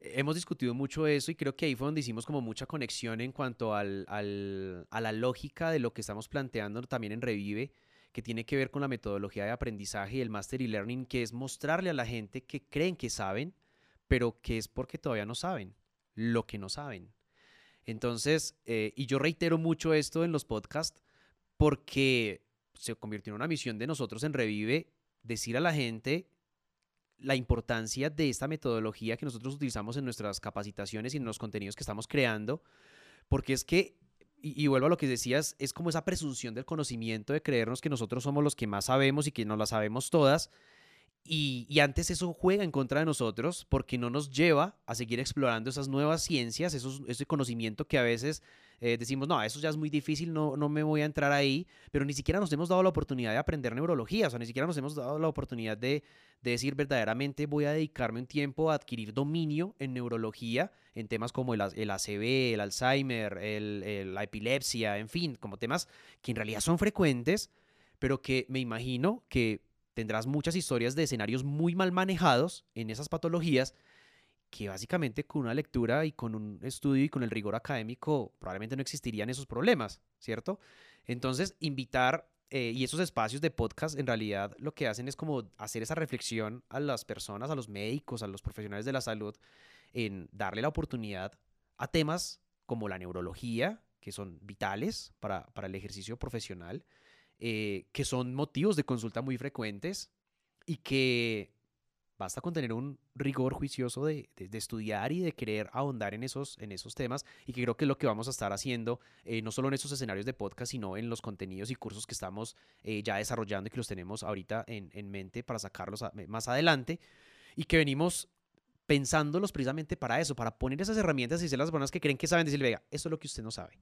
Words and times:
hemos 0.00 0.34
discutido 0.34 0.74
mucho 0.74 1.06
eso 1.06 1.30
y 1.30 1.34
creo 1.34 1.56
que 1.56 1.64
ahí 1.64 1.74
fue 1.74 1.86
donde 1.86 2.00
hicimos 2.00 2.26
como 2.26 2.42
mucha 2.42 2.66
conexión 2.66 3.22
en 3.22 3.32
cuanto 3.32 3.74
al, 3.74 4.04
al, 4.06 4.86
a 4.90 5.00
la 5.00 5.12
lógica 5.12 5.70
de 5.70 5.78
lo 5.78 5.94
que 5.94 6.02
estamos 6.02 6.28
planteando 6.28 6.82
también 6.82 7.14
en 7.14 7.22
Revive 7.22 7.72
que 8.16 8.22
tiene 8.22 8.46
que 8.46 8.56
ver 8.56 8.70
con 8.70 8.80
la 8.80 8.88
metodología 8.88 9.44
de 9.44 9.50
aprendizaje 9.50 10.16
y 10.16 10.20
el 10.22 10.30
Master 10.30 10.62
e 10.62 10.68
Learning, 10.68 11.04
que 11.04 11.22
es 11.22 11.34
mostrarle 11.34 11.90
a 11.90 11.92
la 11.92 12.06
gente 12.06 12.44
que 12.44 12.62
creen 12.62 12.96
que 12.96 13.10
saben, 13.10 13.54
pero 14.08 14.40
que 14.40 14.56
es 14.56 14.68
porque 14.68 14.96
todavía 14.96 15.26
no 15.26 15.34
saben 15.34 15.74
lo 16.14 16.46
que 16.46 16.56
no 16.56 16.70
saben. 16.70 17.12
Entonces, 17.84 18.56
eh, 18.64 18.94
y 18.96 19.04
yo 19.04 19.18
reitero 19.18 19.58
mucho 19.58 19.92
esto 19.92 20.24
en 20.24 20.32
los 20.32 20.46
podcasts 20.46 21.02
porque 21.58 22.42
se 22.72 22.94
convirtió 22.94 23.32
en 23.32 23.34
una 23.34 23.48
misión 23.48 23.76
de 23.76 23.86
nosotros 23.86 24.24
en 24.24 24.32
Revive 24.32 24.94
decir 25.22 25.58
a 25.58 25.60
la 25.60 25.74
gente 25.74 26.26
la 27.18 27.34
importancia 27.34 28.08
de 28.08 28.30
esta 28.30 28.48
metodología 28.48 29.18
que 29.18 29.26
nosotros 29.26 29.56
utilizamos 29.56 29.98
en 29.98 30.06
nuestras 30.06 30.40
capacitaciones 30.40 31.12
y 31.12 31.18
en 31.18 31.26
los 31.26 31.38
contenidos 31.38 31.76
que 31.76 31.82
estamos 31.82 32.08
creando, 32.08 32.62
porque 33.28 33.52
es 33.52 33.62
que 33.62 33.98
y, 34.40 34.66
vuelvo 34.68 34.86
a 34.86 34.90
lo 34.90 34.96
que 34.96 35.08
decías, 35.08 35.56
es 35.58 35.72
como 35.72 35.90
esa 35.90 36.04
presunción 36.04 36.54
del 36.54 36.64
conocimiento 36.64 37.32
de 37.32 37.42
creernos 37.42 37.80
que 37.80 37.88
nosotros 37.88 38.22
somos 38.22 38.44
los 38.44 38.54
que 38.54 38.66
más 38.66 38.86
sabemos 38.86 39.26
y 39.26 39.32
que 39.32 39.44
no 39.44 39.56
la 39.56 39.66
sabemos 39.66 40.10
todas. 40.10 40.50
Y, 41.24 41.66
y, 41.68 41.80
antes 41.80 42.10
eso 42.10 42.32
juega 42.32 42.62
en 42.62 42.70
contra 42.70 43.00
de 43.00 43.06
nosotros 43.06 43.66
porque 43.68 43.98
no 43.98 44.10
nos 44.10 44.30
lleva 44.30 44.76
a 44.86 44.94
seguir 44.94 45.18
explorando 45.18 45.70
esas 45.70 45.88
nuevas 45.88 46.22
ciencias, 46.22 46.74
esos, 46.74 47.02
ese 47.08 47.26
conocimiento 47.26 47.88
que 47.88 47.98
a 47.98 48.02
veces 48.02 48.42
eh, 48.80 48.96
decimos, 48.98 49.26
no, 49.28 49.42
eso 49.42 49.58
ya 49.60 49.70
es 49.70 49.76
muy 49.76 49.88
difícil, 49.88 50.32
no, 50.32 50.56
no 50.56 50.68
me 50.68 50.82
voy 50.82 51.00
a 51.00 51.04
entrar 51.04 51.32
ahí, 51.32 51.66
pero 51.90 52.04
ni 52.04 52.12
siquiera 52.12 52.40
nos 52.40 52.52
hemos 52.52 52.68
dado 52.68 52.82
la 52.82 52.88
oportunidad 52.88 53.32
de 53.32 53.38
aprender 53.38 53.74
neurología, 53.74 54.26
o 54.26 54.30
sea, 54.30 54.38
ni 54.38 54.46
siquiera 54.46 54.66
nos 54.66 54.76
hemos 54.76 54.94
dado 54.94 55.18
la 55.18 55.28
oportunidad 55.28 55.76
de, 55.78 56.02
de 56.42 56.50
decir 56.50 56.74
verdaderamente 56.74 57.46
voy 57.46 57.64
a 57.64 57.72
dedicarme 57.72 58.20
un 58.20 58.26
tiempo 58.26 58.70
a 58.70 58.74
adquirir 58.74 59.14
dominio 59.14 59.74
en 59.78 59.94
neurología, 59.94 60.72
en 60.94 61.08
temas 61.08 61.32
como 61.32 61.54
el, 61.54 61.62
el 61.74 61.90
ACV, 61.90 62.54
el 62.54 62.60
Alzheimer, 62.60 63.38
el, 63.38 64.14
la 64.14 64.22
epilepsia, 64.22 64.98
en 64.98 65.08
fin, 65.08 65.36
como 65.36 65.56
temas 65.56 65.88
que 66.20 66.32
en 66.32 66.36
realidad 66.36 66.60
son 66.60 66.78
frecuentes, 66.78 67.50
pero 67.98 68.20
que 68.20 68.46
me 68.48 68.60
imagino 68.60 69.24
que 69.28 69.62
tendrás 69.94 70.26
muchas 70.26 70.54
historias 70.54 70.94
de 70.94 71.04
escenarios 71.04 71.42
muy 71.42 71.74
mal 71.74 71.92
manejados 71.92 72.66
en 72.74 72.90
esas 72.90 73.08
patologías 73.08 73.74
que 74.50 74.68
básicamente 74.68 75.24
con 75.24 75.42
una 75.42 75.54
lectura 75.54 76.04
y 76.04 76.12
con 76.12 76.34
un 76.34 76.58
estudio 76.62 77.04
y 77.04 77.08
con 77.08 77.22
el 77.22 77.30
rigor 77.30 77.54
académico 77.54 78.32
probablemente 78.38 78.76
no 78.76 78.82
existirían 78.82 79.30
esos 79.30 79.46
problemas, 79.46 80.00
¿cierto? 80.18 80.58
Entonces, 81.06 81.56
invitar 81.60 82.28
eh, 82.50 82.72
y 82.74 82.84
esos 82.84 83.00
espacios 83.00 83.40
de 83.40 83.50
podcast 83.50 83.98
en 83.98 84.06
realidad 84.06 84.54
lo 84.58 84.72
que 84.72 84.86
hacen 84.86 85.08
es 85.08 85.16
como 85.16 85.50
hacer 85.58 85.82
esa 85.82 85.96
reflexión 85.96 86.62
a 86.68 86.78
las 86.78 87.04
personas, 87.04 87.50
a 87.50 87.56
los 87.56 87.68
médicos, 87.68 88.22
a 88.22 88.28
los 88.28 88.42
profesionales 88.42 88.84
de 88.84 88.92
la 88.92 89.00
salud, 89.00 89.36
en 89.92 90.28
darle 90.32 90.62
la 90.62 90.68
oportunidad 90.68 91.32
a 91.76 91.88
temas 91.88 92.40
como 92.64 92.88
la 92.88 92.98
neurología, 92.98 93.82
que 94.00 94.12
son 94.12 94.38
vitales 94.42 95.12
para, 95.18 95.48
el 95.62 95.74
ejercicio 95.74 96.16
profesional, 96.16 96.84
eh, 97.38 97.88
que 97.92 98.04
son 98.04 98.34
motivos 98.34 98.76
de 98.76 98.84
consulta 98.84 99.22
muy 99.22 99.36
frecuentes 99.36 100.10
y 100.64 100.76
que 100.76 101.55
Basta 102.18 102.40
con 102.40 102.54
tener 102.54 102.72
un 102.72 102.98
rigor 103.14 103.52
juicioso 103.52 104.06
de, 104.06 104.30
estudiar 104.36 105.12
y 105.12 105.20
de 105.20 105.32
querer 105.32 105.68
ahondar 105.72 106.14
en 106.14 106.22
esos, 106.22 106.56
en 106.58 106.72
esos 106.72 106.94
temas 106.94 107.26
y 107.46 107.52
que 107.52 107.62
creo 107.62 107.76
que 107.76 107.84
es 107.84 107.88
lo 107.88 107.98
que 107.98 108.06
vamos 108.06 108.26
a 108.26 108.30
estar 108.30 108.54
haciendo, 108.54 109.00
eh, 109.24 109.42
no 109.42 109.52
solo 109.52 109.68
en 109.68 109.74
esos 109.74 109.92
escenarios 109.92 110.24
de 110.24 110.32
podcast, 110.32 110.70
sino 110.70 110.96
en 110.96 111.10
los 111.10 111.20
contenidos 111.20 111.70
y 111.70 111.74
cursos 111.74 112.06
que 112.06 112.14
estamos 112.14 112.56
eh, 112.84 113.02
ya 113.02 113.16
desarrollando 113.16 113.68
y 113.68 113.70
que 113.70 113.76
los 113.76 113.86
tenemos 113.86 114.22
ahorita 114.22 114.64
en, 114.66 115.10
mente 115.10 115.42
para 115.42 115.58
sacarlos 115.58 116.04
más 116.26 116.48
adelante 116.48 116.98
y 117.54 117.64
que 117.64 117.76
venimos 117.76 118.28
pensándolos 118.86 119.52
precisamente 119.52 119.96
para 119.96 120.18
eso, 120.18 120.34
para 120.34 120.56
poner 120.56 120.80
esas 120.80 120.96
herramientas 120.96 121.42
y 121.42 121.48
ser 121.48 121.58
las 121.58 121.70
personas 121.70 121.90
que 121.90 122.00
creen 122.00 122.16
que 122.16 122.26
saben 122.26 122.46
decirle, 122.46 122.68
venga, 122.68 122.82
eso 122.90 123.08
es 123.08 123.10
lo 123.10 123.18
que 123.18 123.26
usted 123.26 123.42
no 123.42 123.50
sabe. 123.50 123.78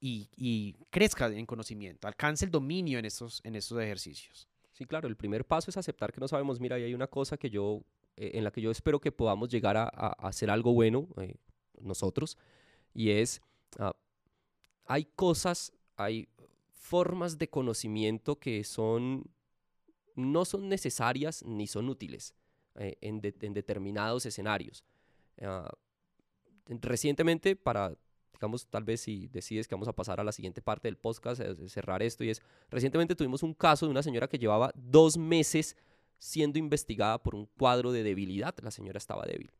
Y, 0.00 0.28
y 0.36 0.74
crezca 0.90 1.26
en 1.26 1.46
conocimiento, 1.46 2.06
alcance 2.06 2.44
el 2.44 2.52
dominio 2.52 3.00
en 3.00 3.06
estos, 3.06 3.40
en 3.42 3.56
estos 3.56 3.80
ejercicios. 3.80 4.46
Sí, 4.78 4.86
claro, 4.86 5.08
el 5.08 5.16
primer 5.16 5.44
paso 5.44 5.72
es 5.72 5.76
aceptar 5.76 6.12
que 6.12 6.20
no 6.20 6.28
sabemos, 6.28 6.60
mira, 6.60 6.78
y 6.78 6.84
hay 6.84 6.94
una 6.94 7.08
cosa 7.08 7.36
que 7.36 7.50
yo, 7.50 7.82
eh, 8.16 8.30
en 8.34 8.44
la 8.44 8.52
que 8.52 8.60
yo 8.60 8.70
espero 8.70 9.00
que 9.00 9.10
podamos 9.10 9.48
llegar 9.48 9.76
a, 9.76 9.88
hacer 9.88 10.50
algo 10.50 10.72
bueno 10.72 11.08
eh, 11.20 11.34
nosotros, 11.80 12.38
y 12.94 13.10
es, 13.10 13.42
ah, 13.80 13.96
hay 14.86 15.06
cosas, 15.16 15.72
hay 15.96 16.28
formas 16.70 17.38
de 17.38 17.50
conocimiento 17.50 18.38
que 18.38 18.62
son, 18.62 19.24
no 20.14 20.44
son 20.44 20.68
necesarias 20.68 21.44
ni 21.44 21.66
son 21.66 21.88
útiles 21.88 22.36
eh, 22.76 22.94
en, 23.00 23.20
determinados 23.20 24.26
escenarios. 24.26 24.84
Ah, 25.42 25.72
recientemente, 26.68 27.56
para 27.56 27.96
digamos, 28.38 28.68
tal 28.68 28.84
vez 28.84 29.00
si 29.00 29.26
decides 29.28 29.66
que 29.66 29.74
vamos 29.74 29.88
a 29.88 29.92
pasar 29.92 30.20
a 30.20 30.24
la 30.24 30.30
siguiente 30.30 30.62
parte 30.62 30.86
del 30.86 30.96
podcast, 30.96 31.42
cerrar 31.66 32.02
esto, 32.02 32.22
y 32.22 32.30
es, 32.30 32.40
recientemente 32.70 33.16
tuvimos 33.16 33.42
un 33.42 33.52
caso 33.52 33.86
de 33.86 33.90
una 33.90 34.02
señora 34.02 34.28
que 34.28 34.38
llevaba 34.38 34.72
dos 34.76 35.18
meses 35.18 35.76
siendo 36.18 36.58
investigada 36.58 37.20
por 37.20 37.34
un 37.34 37.46
cuadro 37.46 37.90
de 37.90 38.04
debilidad. 38.04 38.54
La 38.62 38.70
señora 38.70 38.98
estaba 38.98 39.24
débil. 39.26 39.50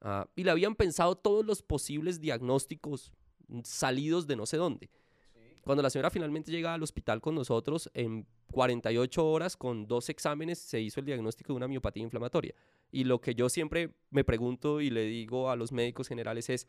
Ah, 0.00 0.28
y 0.34 0.44
le 0.44 0.50
habían 0.50 0.74
pensado 0.74 1.16
todos 1.16 1.44
los 1.44 1.62
posibles 1.62 2.20
diagnósticos 2.20 3.12
salidos 3.62 4.26
de 4.26 4.36
no 4.36 4.46
sé 4.46 4.56
dónde. 4.56 4.90
Cuando 5.62 5.82
la 5.82 5.90
señora 5.90 6.10
finalmente 6.10 6.50
llega 6.50 6.74
al 6.74 6.82
hospital 6.82 7.20
con 7.20 7.34
nosotros, 7.34 7.90
en 7.94 8.26
48 8.52 9.26
horas, 9.26 9.56
con 9.56 9.86
dos 9.86 10.08
exámenes, 10.08 10.58
se 10.58 10.80
hizo 10.80 11.00
el 11.00 11.06
diagnóstico 11.06 11.52
de 11.52 11.58
una 11.58 11.68
miopatía 11.68 12.02
inflamatoria. 12.02 12.54
Y 12.90 13.04
lo 13.04 13.20
que 13.20 13.34
yo 13.34 13.48
siempre 13.48 13.94
me 14.10 14.24
pregunto 14.24 14.80
y 14.80 14.88
le 14.90 15.02
digo 15.02 15.50
a 15.50 15.56
los 15.56 15.70
médicos 15.70 16.08
generales 16.08 16.48
es, 16.48 16.66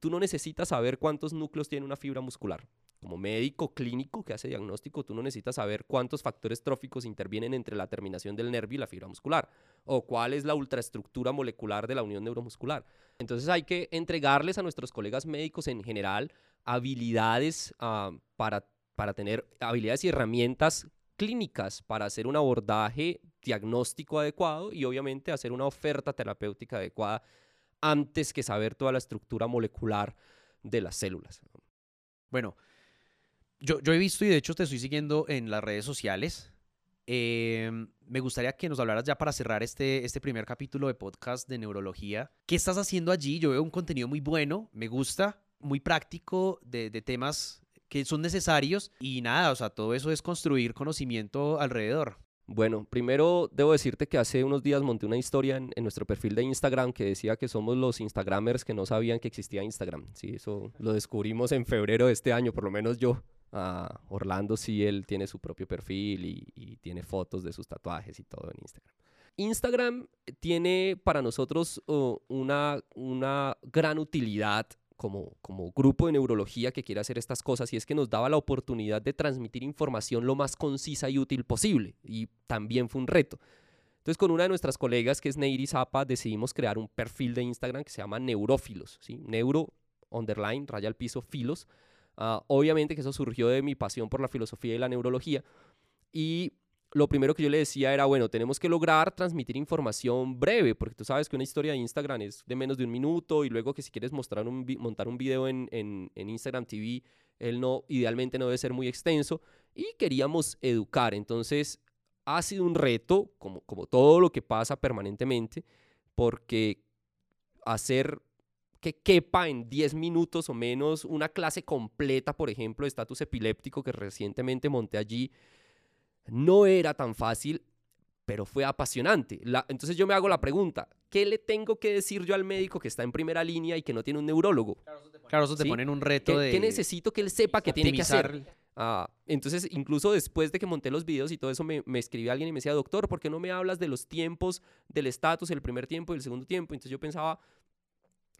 tú 0.00 0.10
no 0.10 0.20
necesitas 0.20 0.68
saber 0.68 0.98
cuántos 0.98 1.32
núcleos 1.32 1.68
tiene 1.68 1.86
una 1.86 1.96
fibra 1.96 2.20
muscular. 2.20 2.68
Como 3.00 3.18
médico 3.18 3.74
clínico 3.74 4.24
que 4.24 4.32
hace 4.32 4.48
diagnóstico, 4.48 5.04
tú 5.04 5.14
no 5.14 5.22
necesitas 5.22 5.56
saber 5.56 5.84
cuántos 5.84 6.22
factores 6.22 6.62
tróficos 6.62 7.04
intervienen 7.04 7.54
entre 7.54 7.76
la 7.76 7.86
terminación 7.86 8.36
del 8.36 8.50
nervio 8.50 8.76
y 8.76 8.80
la 8.80 8.86
fibra 8.86 9.06
muscular, 9.06 9.48
o 9.84 10.06
cuál 10.06 10.32
es 10.32 10.44
la 10.44 10.54
ultraestructura 10.54 11.32
molecular 11.32 11.86
de 11.86 11.94
la 11.94 12.02
unión 12.02 12.24
neuromuscular. 12.24 12.84
Entonces 13.18 13.48
hay 13.48 13.64
que 13.64 13.88
entregarles 13.92 14.58
a 14.58 14.62
nuestros 14.62 14.92
colegas 14.92 15.26
médicos 15.26 15.68
en 15.68 15.84
general 15.84 16.32
habilidades 16.64 17.74
ah, 17.78 18.10
para, 18.36 18.66
para 18.94 19.14
tener 19.14 19.46
habilidades 19.60 20.04
y 20.04 20.08
herramientas 20.08 20.88
clínicas 21.16 21.82
para 21.82 22.06
hacer 22.06 22.26
un 22.26 22.36
abordaje 22.36 23.20
diagnóstico 23.42 24.18
adecuado 24.18 24.72
y 24.72 24.84
obviamente 24.84 25.32
hacer 25.32 25.52
una 25.52 25.66
oferta 25.66 26.12
terapéutica 26.12 26.76
adecuada 26.76 27.22
antes 27.80 28.32
que 28.32 28.42
saber 28.42 28.74
toda 28.74 28.92
la 28.92 28.98
estructura 28.98 29.46
molecular 29.46 30.16
de 30.62 30.80
las 30.80 30.96
células. 30.96 31.40
Bueno, 32.30 32.56
yo, 33.60 33.78
he 33.84 33.98
visto 33.98 34.24
y 34.24 34.28
de 34.28 34.36
hecho 34.36 34.54
te 34.54 34.64
estoy 34.64 34.78
siguiendo 34.78 35.26
en 35.28 35.50
las 35.50 35.62
redes 35.62 35.84
sociales. 35.84 36.52
Em, 37.06 37.88
me 38.06 38.20
gustaría 38.20 38.52
que 38.52 38.68
nos 38.68 38.80
hablaras 38.80 39.04
ya 39.04 39.16
para 39.16 39.32
cerrar 39.32 39.62
este, 39.62 40.04
este 40.04 40.20
primer 40.20 40.44
capítulo 40.44 40.88
de 40.88 40.94
podcast 40.94 41.48
de 41.48 41.58
neurología. 41.58 42.32
¿Qué 42.46 42.56
estás 42.56 42.76
haciendo 42.78 43.12
allí? 43.12 43.38
Yo 43.38 43.50
veo 43.50 43.62
un 43.62 43.70
contenido 43.70 44.08
muy 44.08 44.20
bueno, 44.20 44.68
me 44.72 44.88
gusta, 44.88 45.40
muy 45.60 45.80
práctico 45.80 46.58
de, 46.62 46.90
de 46.90 47.02
temas 47.02 47.62
que 47.88 48.04
son 48.04 48.20
necesarios 48.20 48.90
y 48.98 49.22
nada, 49.22 49.52
o 49.52 49.56
sea, 49.56 49.70
todo 49.70 49.94
eso 49.94 50.10
es 50.10 50.20
construir 50.20 50.74
conocimiento 50.74 51.60
alrededor. 51.60 52.18
Bueno, 52.48 52.86
primero 52.88 53.50
debo 53.52 53.72
decirte 53.72 54.06
que 54.06 54.18
hace 54.18 54.44
unos 54.44 54.62
días 54.62 54.80
monté 54.80 55.04
una 55.04 55.16
historia 55.16 55.56
en, 55.56 55.72
nuestro 55.82 56.06
perfil 56.06 56.36
de 56.36 56.44
Instagram 56.44 56.92
que 56.92 57.04
decía 57.04 57.36
que 57.36 57.48
somos 57.48 57.76
los 57.76 58.00
Instagramers 58.00 58.64
que 58.64 58.72
no 58.72 58.86
sabían 58.86 59.18
que 59.18 59.26
existía 59.26 59.64
Instagram. 59.64 60.06
Sí, 60.14 60.34
eso 60.36 60.70
lo 60.78 60.92
descubrimos 60.92 61.50
en 61.50 61.66
febrero 61.66 62.06
de 62.06 62.12
este 62.12 62.32
año, 62.32 62.52
por 62.52 62.62
lo 62.62 62.70
menos 62.70 62.98
yo. 62.98 63.20
Ah, 63.50 64.00
Orlando 64.08 64.56
sí, 64.56 64.84
él 64.84 65.06
tiene 65.06 65.26
su 65.26 65.40
propio 65.40 65.66
perfil 65.66 66.24
y, 66.24 66.76
tiene 66.80 67.02
fotos 67.02 67.42
de 67.42 67.52
sus 67.52 67.66
tatuajes 67.66 68.20
y 68.20 68.22
todo 68.22 68.48
en 68.52 68.58
Instagram. 68.60 68.94
Instagram 69.38 70.06
tiene 70.38 71.00
para 71.02 71.22
nosotros 71.22 71.82
oh, 71.86 72.22
una, 72.28 72.78
una 72.94 73.56
gran 73.62 73.98
utilidad 73.98 74.68
como, 74.96 75.36
como 75.42 75.70
grupo 75.72 76.06
de 76.06 76.12
neurología 76.12 76.72
que 76.72 76.82
quiere 76.82 77.00
hacer 77.00 77.18
estas 77.18 77.42
cosas 77.42 77.72
y 77.72 77.76
es 77.76 77.86
que 77.86 77.94
nos 77.94 78.08
daba 78.08 78.28
la 78.28 78.36
oportunidad 78.36 79.02
de 79.02 79.12
transmitir 79.12 79.62
información 79.62 80.26
lo 80.26 80.34
más 80.34 80.56
concisa 80.56 81.10
y 81.10 81.18
útil 81.18 81.44
posible 81.44 81.96
y 82.02 82.28
también 82.46 82.88
fue 82.88 83.00
un 83.00 83.06
reto. 83.06 83.38
Entonces 83.98 84.18
con 84.18 84.30
una 84.30 84.44
de 84.44 84.48
nuestras 84.48 84.78
colegas 84.78 85.20
que 85.20 85.28
es 85.28 85.36
Neiri 85.36 85.66
Zapa 85.66 86.04
decidimos 86.04 86.54
crear 86.54 86.78
un 86.78 86.88
perfil 86.88 87.34
de 87.34 87.42
Instagram 87.42 87.84
que 87.84 87.90
se 87.90 88.02
llama 88.02 88.18
Neurófilos, 88.18 88.98
¿sí? 89.00 89.22
Neuro 89.26 89.72
underline, 90.10 90.66
raya 90.66 90.88
al 90.88 90.94
piso, 90.94 91.20
filos. 91.20 91.66
Ah, 92.16 92.42
obviamente 92.46 92.94
que 92.94 93.02
eso 93.02 93.12
surgió 93.12 93.48
de 93.48 93.62
mi 93.62 93.74
pasión 93.74 94.08
por 94.08 94.20
la 94.20 94.28
filosofía 94.28 94.74
y 94.74 94.78
la 94.78 94.88
neurología 94.88 95.44
y 96.12 96.54
lo 96.96 97.08
primero 97.08 97.34
que 97.34 97.42
yo 97.42 97.50
le 97.50 97.58
decía 97.58 97.92
era, 97.92 98.06
bueno, 98.06 98.30
tenemos 98.30 98.58
que 98.58 98.70
lograr 98.70 99.14
transmitir 99.14 99.54
información 99.58 100.40
breve, 100.40 100.74
porque 100.74 100.94
tú 100.94 101.04
sabes 101.04 101.28
que 101.28 101.36
una 101.36 101.42
historia 101.42 101.72
de 101.72 101.78
Instagram 101.78 102.22
es 102.22 102.42
de 102.46 102.56
menos 102.56 102.78
de 102.78 102.84
un 102.84 102.90
minuto 102.90 103.44
y 103.44 103.50
luego 103.50 103.74
que 103.74 103.82
si 103.82 103.90
quieres 103.90 104.12
mostrar 104.12 104.48
un, 104.48 104.64
montar 104.78 105.06
un 105.06 105.18
video 105.18 105.46
en, 105.46 105.68
en, 105.72 106.30
Instagram 106.30 106.64
TV, 106.64 107.02
él 107.38 107.60
no, 107.60 107.84
idealmente 107.88 108.38
no 108.38 108.46
debe 108.46 108.56
ser 108.56 108.72
muy 108.72 108.88
extenso 108.88 109.42
y 109.74 109.88
queríamos 109.98 110.56
educar. 110.62 111.12
Entonces, 111.12 111.82
ha 112.24 112.40
sido 112.40 112.64
un 112.64 112.74
reto, 112.74 113.30
como, 113.38 113.60
como 113.60 113.84
todo 113.84 114.18
lo 114.18 114.32
que 114.32 114.40
pasa 114.40 114.80
permanentemente, 114.80 115.66
porque 116.14 116.82
hacer 117.66 118.22
que 118.80 118.94
quepa 118.94 119.48
en 119.50 119.68
10 119.68 119.92
minutos 119.92 120.48
o 120.48 120.54
menos 120.54 121.04
una 121.04 121.28
clase 121.28 121.62
completa, 121.62 122.34
por 122.34 122.48
ejemplo, 122.48 122.84
de 122.84 122.88
estatus 122.88 123.20
epiléptico 123.20 123.82
que 123.82 123.92
recientemente 123.92 124.70
monté 124.70 124.96
allí, 124.96 125.30
no 126.28 126.66
era 126.66 126.94
tan 126.94 127.14
fácil, 127.14 127.62
pero 128.24 128.44
fue 128.44 128.64
apasionante. 128.64 129.40
entonces 129.68 129.96
yo 129.96 130.06
me 130.06 130.14
hago 130.14 130.28
la 130.28 130.40
pregunta, 130.40 130.88
¿qué 131.08 131.24
le 131.24 131.38
tengo 131.38 131.78
que 131.78 131.94
decir 131.94 132.24
yo 132.24 132.34
al 132.34 132.44
médico 132.44 132.80
que 132.80 132.88
está 132.88 133.02
en 133.02 133.12
primera 133.12 133.44
línea 133.44 133.76
y 133.76 133.82
que 133.82 133.92
no 133.92 134.02
tiene 134.02 134.18
un 134.18 134.26
neurólogo? 134.26 134.76
Claro, 135.28 135.44
eso 135.44 135.56
te, 135.56 135.64
pone 135.64 135.82
en 135.82 135.88
un 135.88 136.00
reto 136.00 136.38
de... 136.38 136.50
¿Qué 136.50 136.60
necesito 136.60 137.12
que 137.12 137.20
él 137.20 137.30
sepa 137.30 137.62
que 137.62 137.72
tiene 137.72 137.92
que 137.92 138.02
hacer? 138.02 138.44
Ah, 138.78 139.08
entonces, 139.26 139.66
incluso 139.70 140.12
después 140.12 140.52
de 140.52 140.58
que 140.58 140.66
monté 140.66 140.90
los 140.90 141.06
videos 141.06 141.32
y 141.32 141.38
todo 141.38 141.50
eso, 141.50 141.64
me, 141.64 141.82
me 141.86 141.98
escribió 141.98 142.30
alguien 142.30 142.48
y 142.48 142.52
me 142.52 142.58
decía, 142.58 142.74
doctor, 142.74 143.08
¿por 143.08 143.20
qué 143.20 143.30
no 143.30 143.40
me 143.40 143.50
hablas 143.50 143.78
de 143.78 143.88
los 143.88 144.06
tiempos 144.06 144.60
del 144.88 145.06
estatus, 145.06 145.50
el 145.50 145.62
primer 145.62 145.86
tiempo 145.86 146.12
y 146.12 146.16
el 146.16 146.22
segundo 146.22 146.44
tiempo? 146.44 146.74
Entonces 146.74 146.90
yo 146.90 147.00
pensaba, 147.00 147.40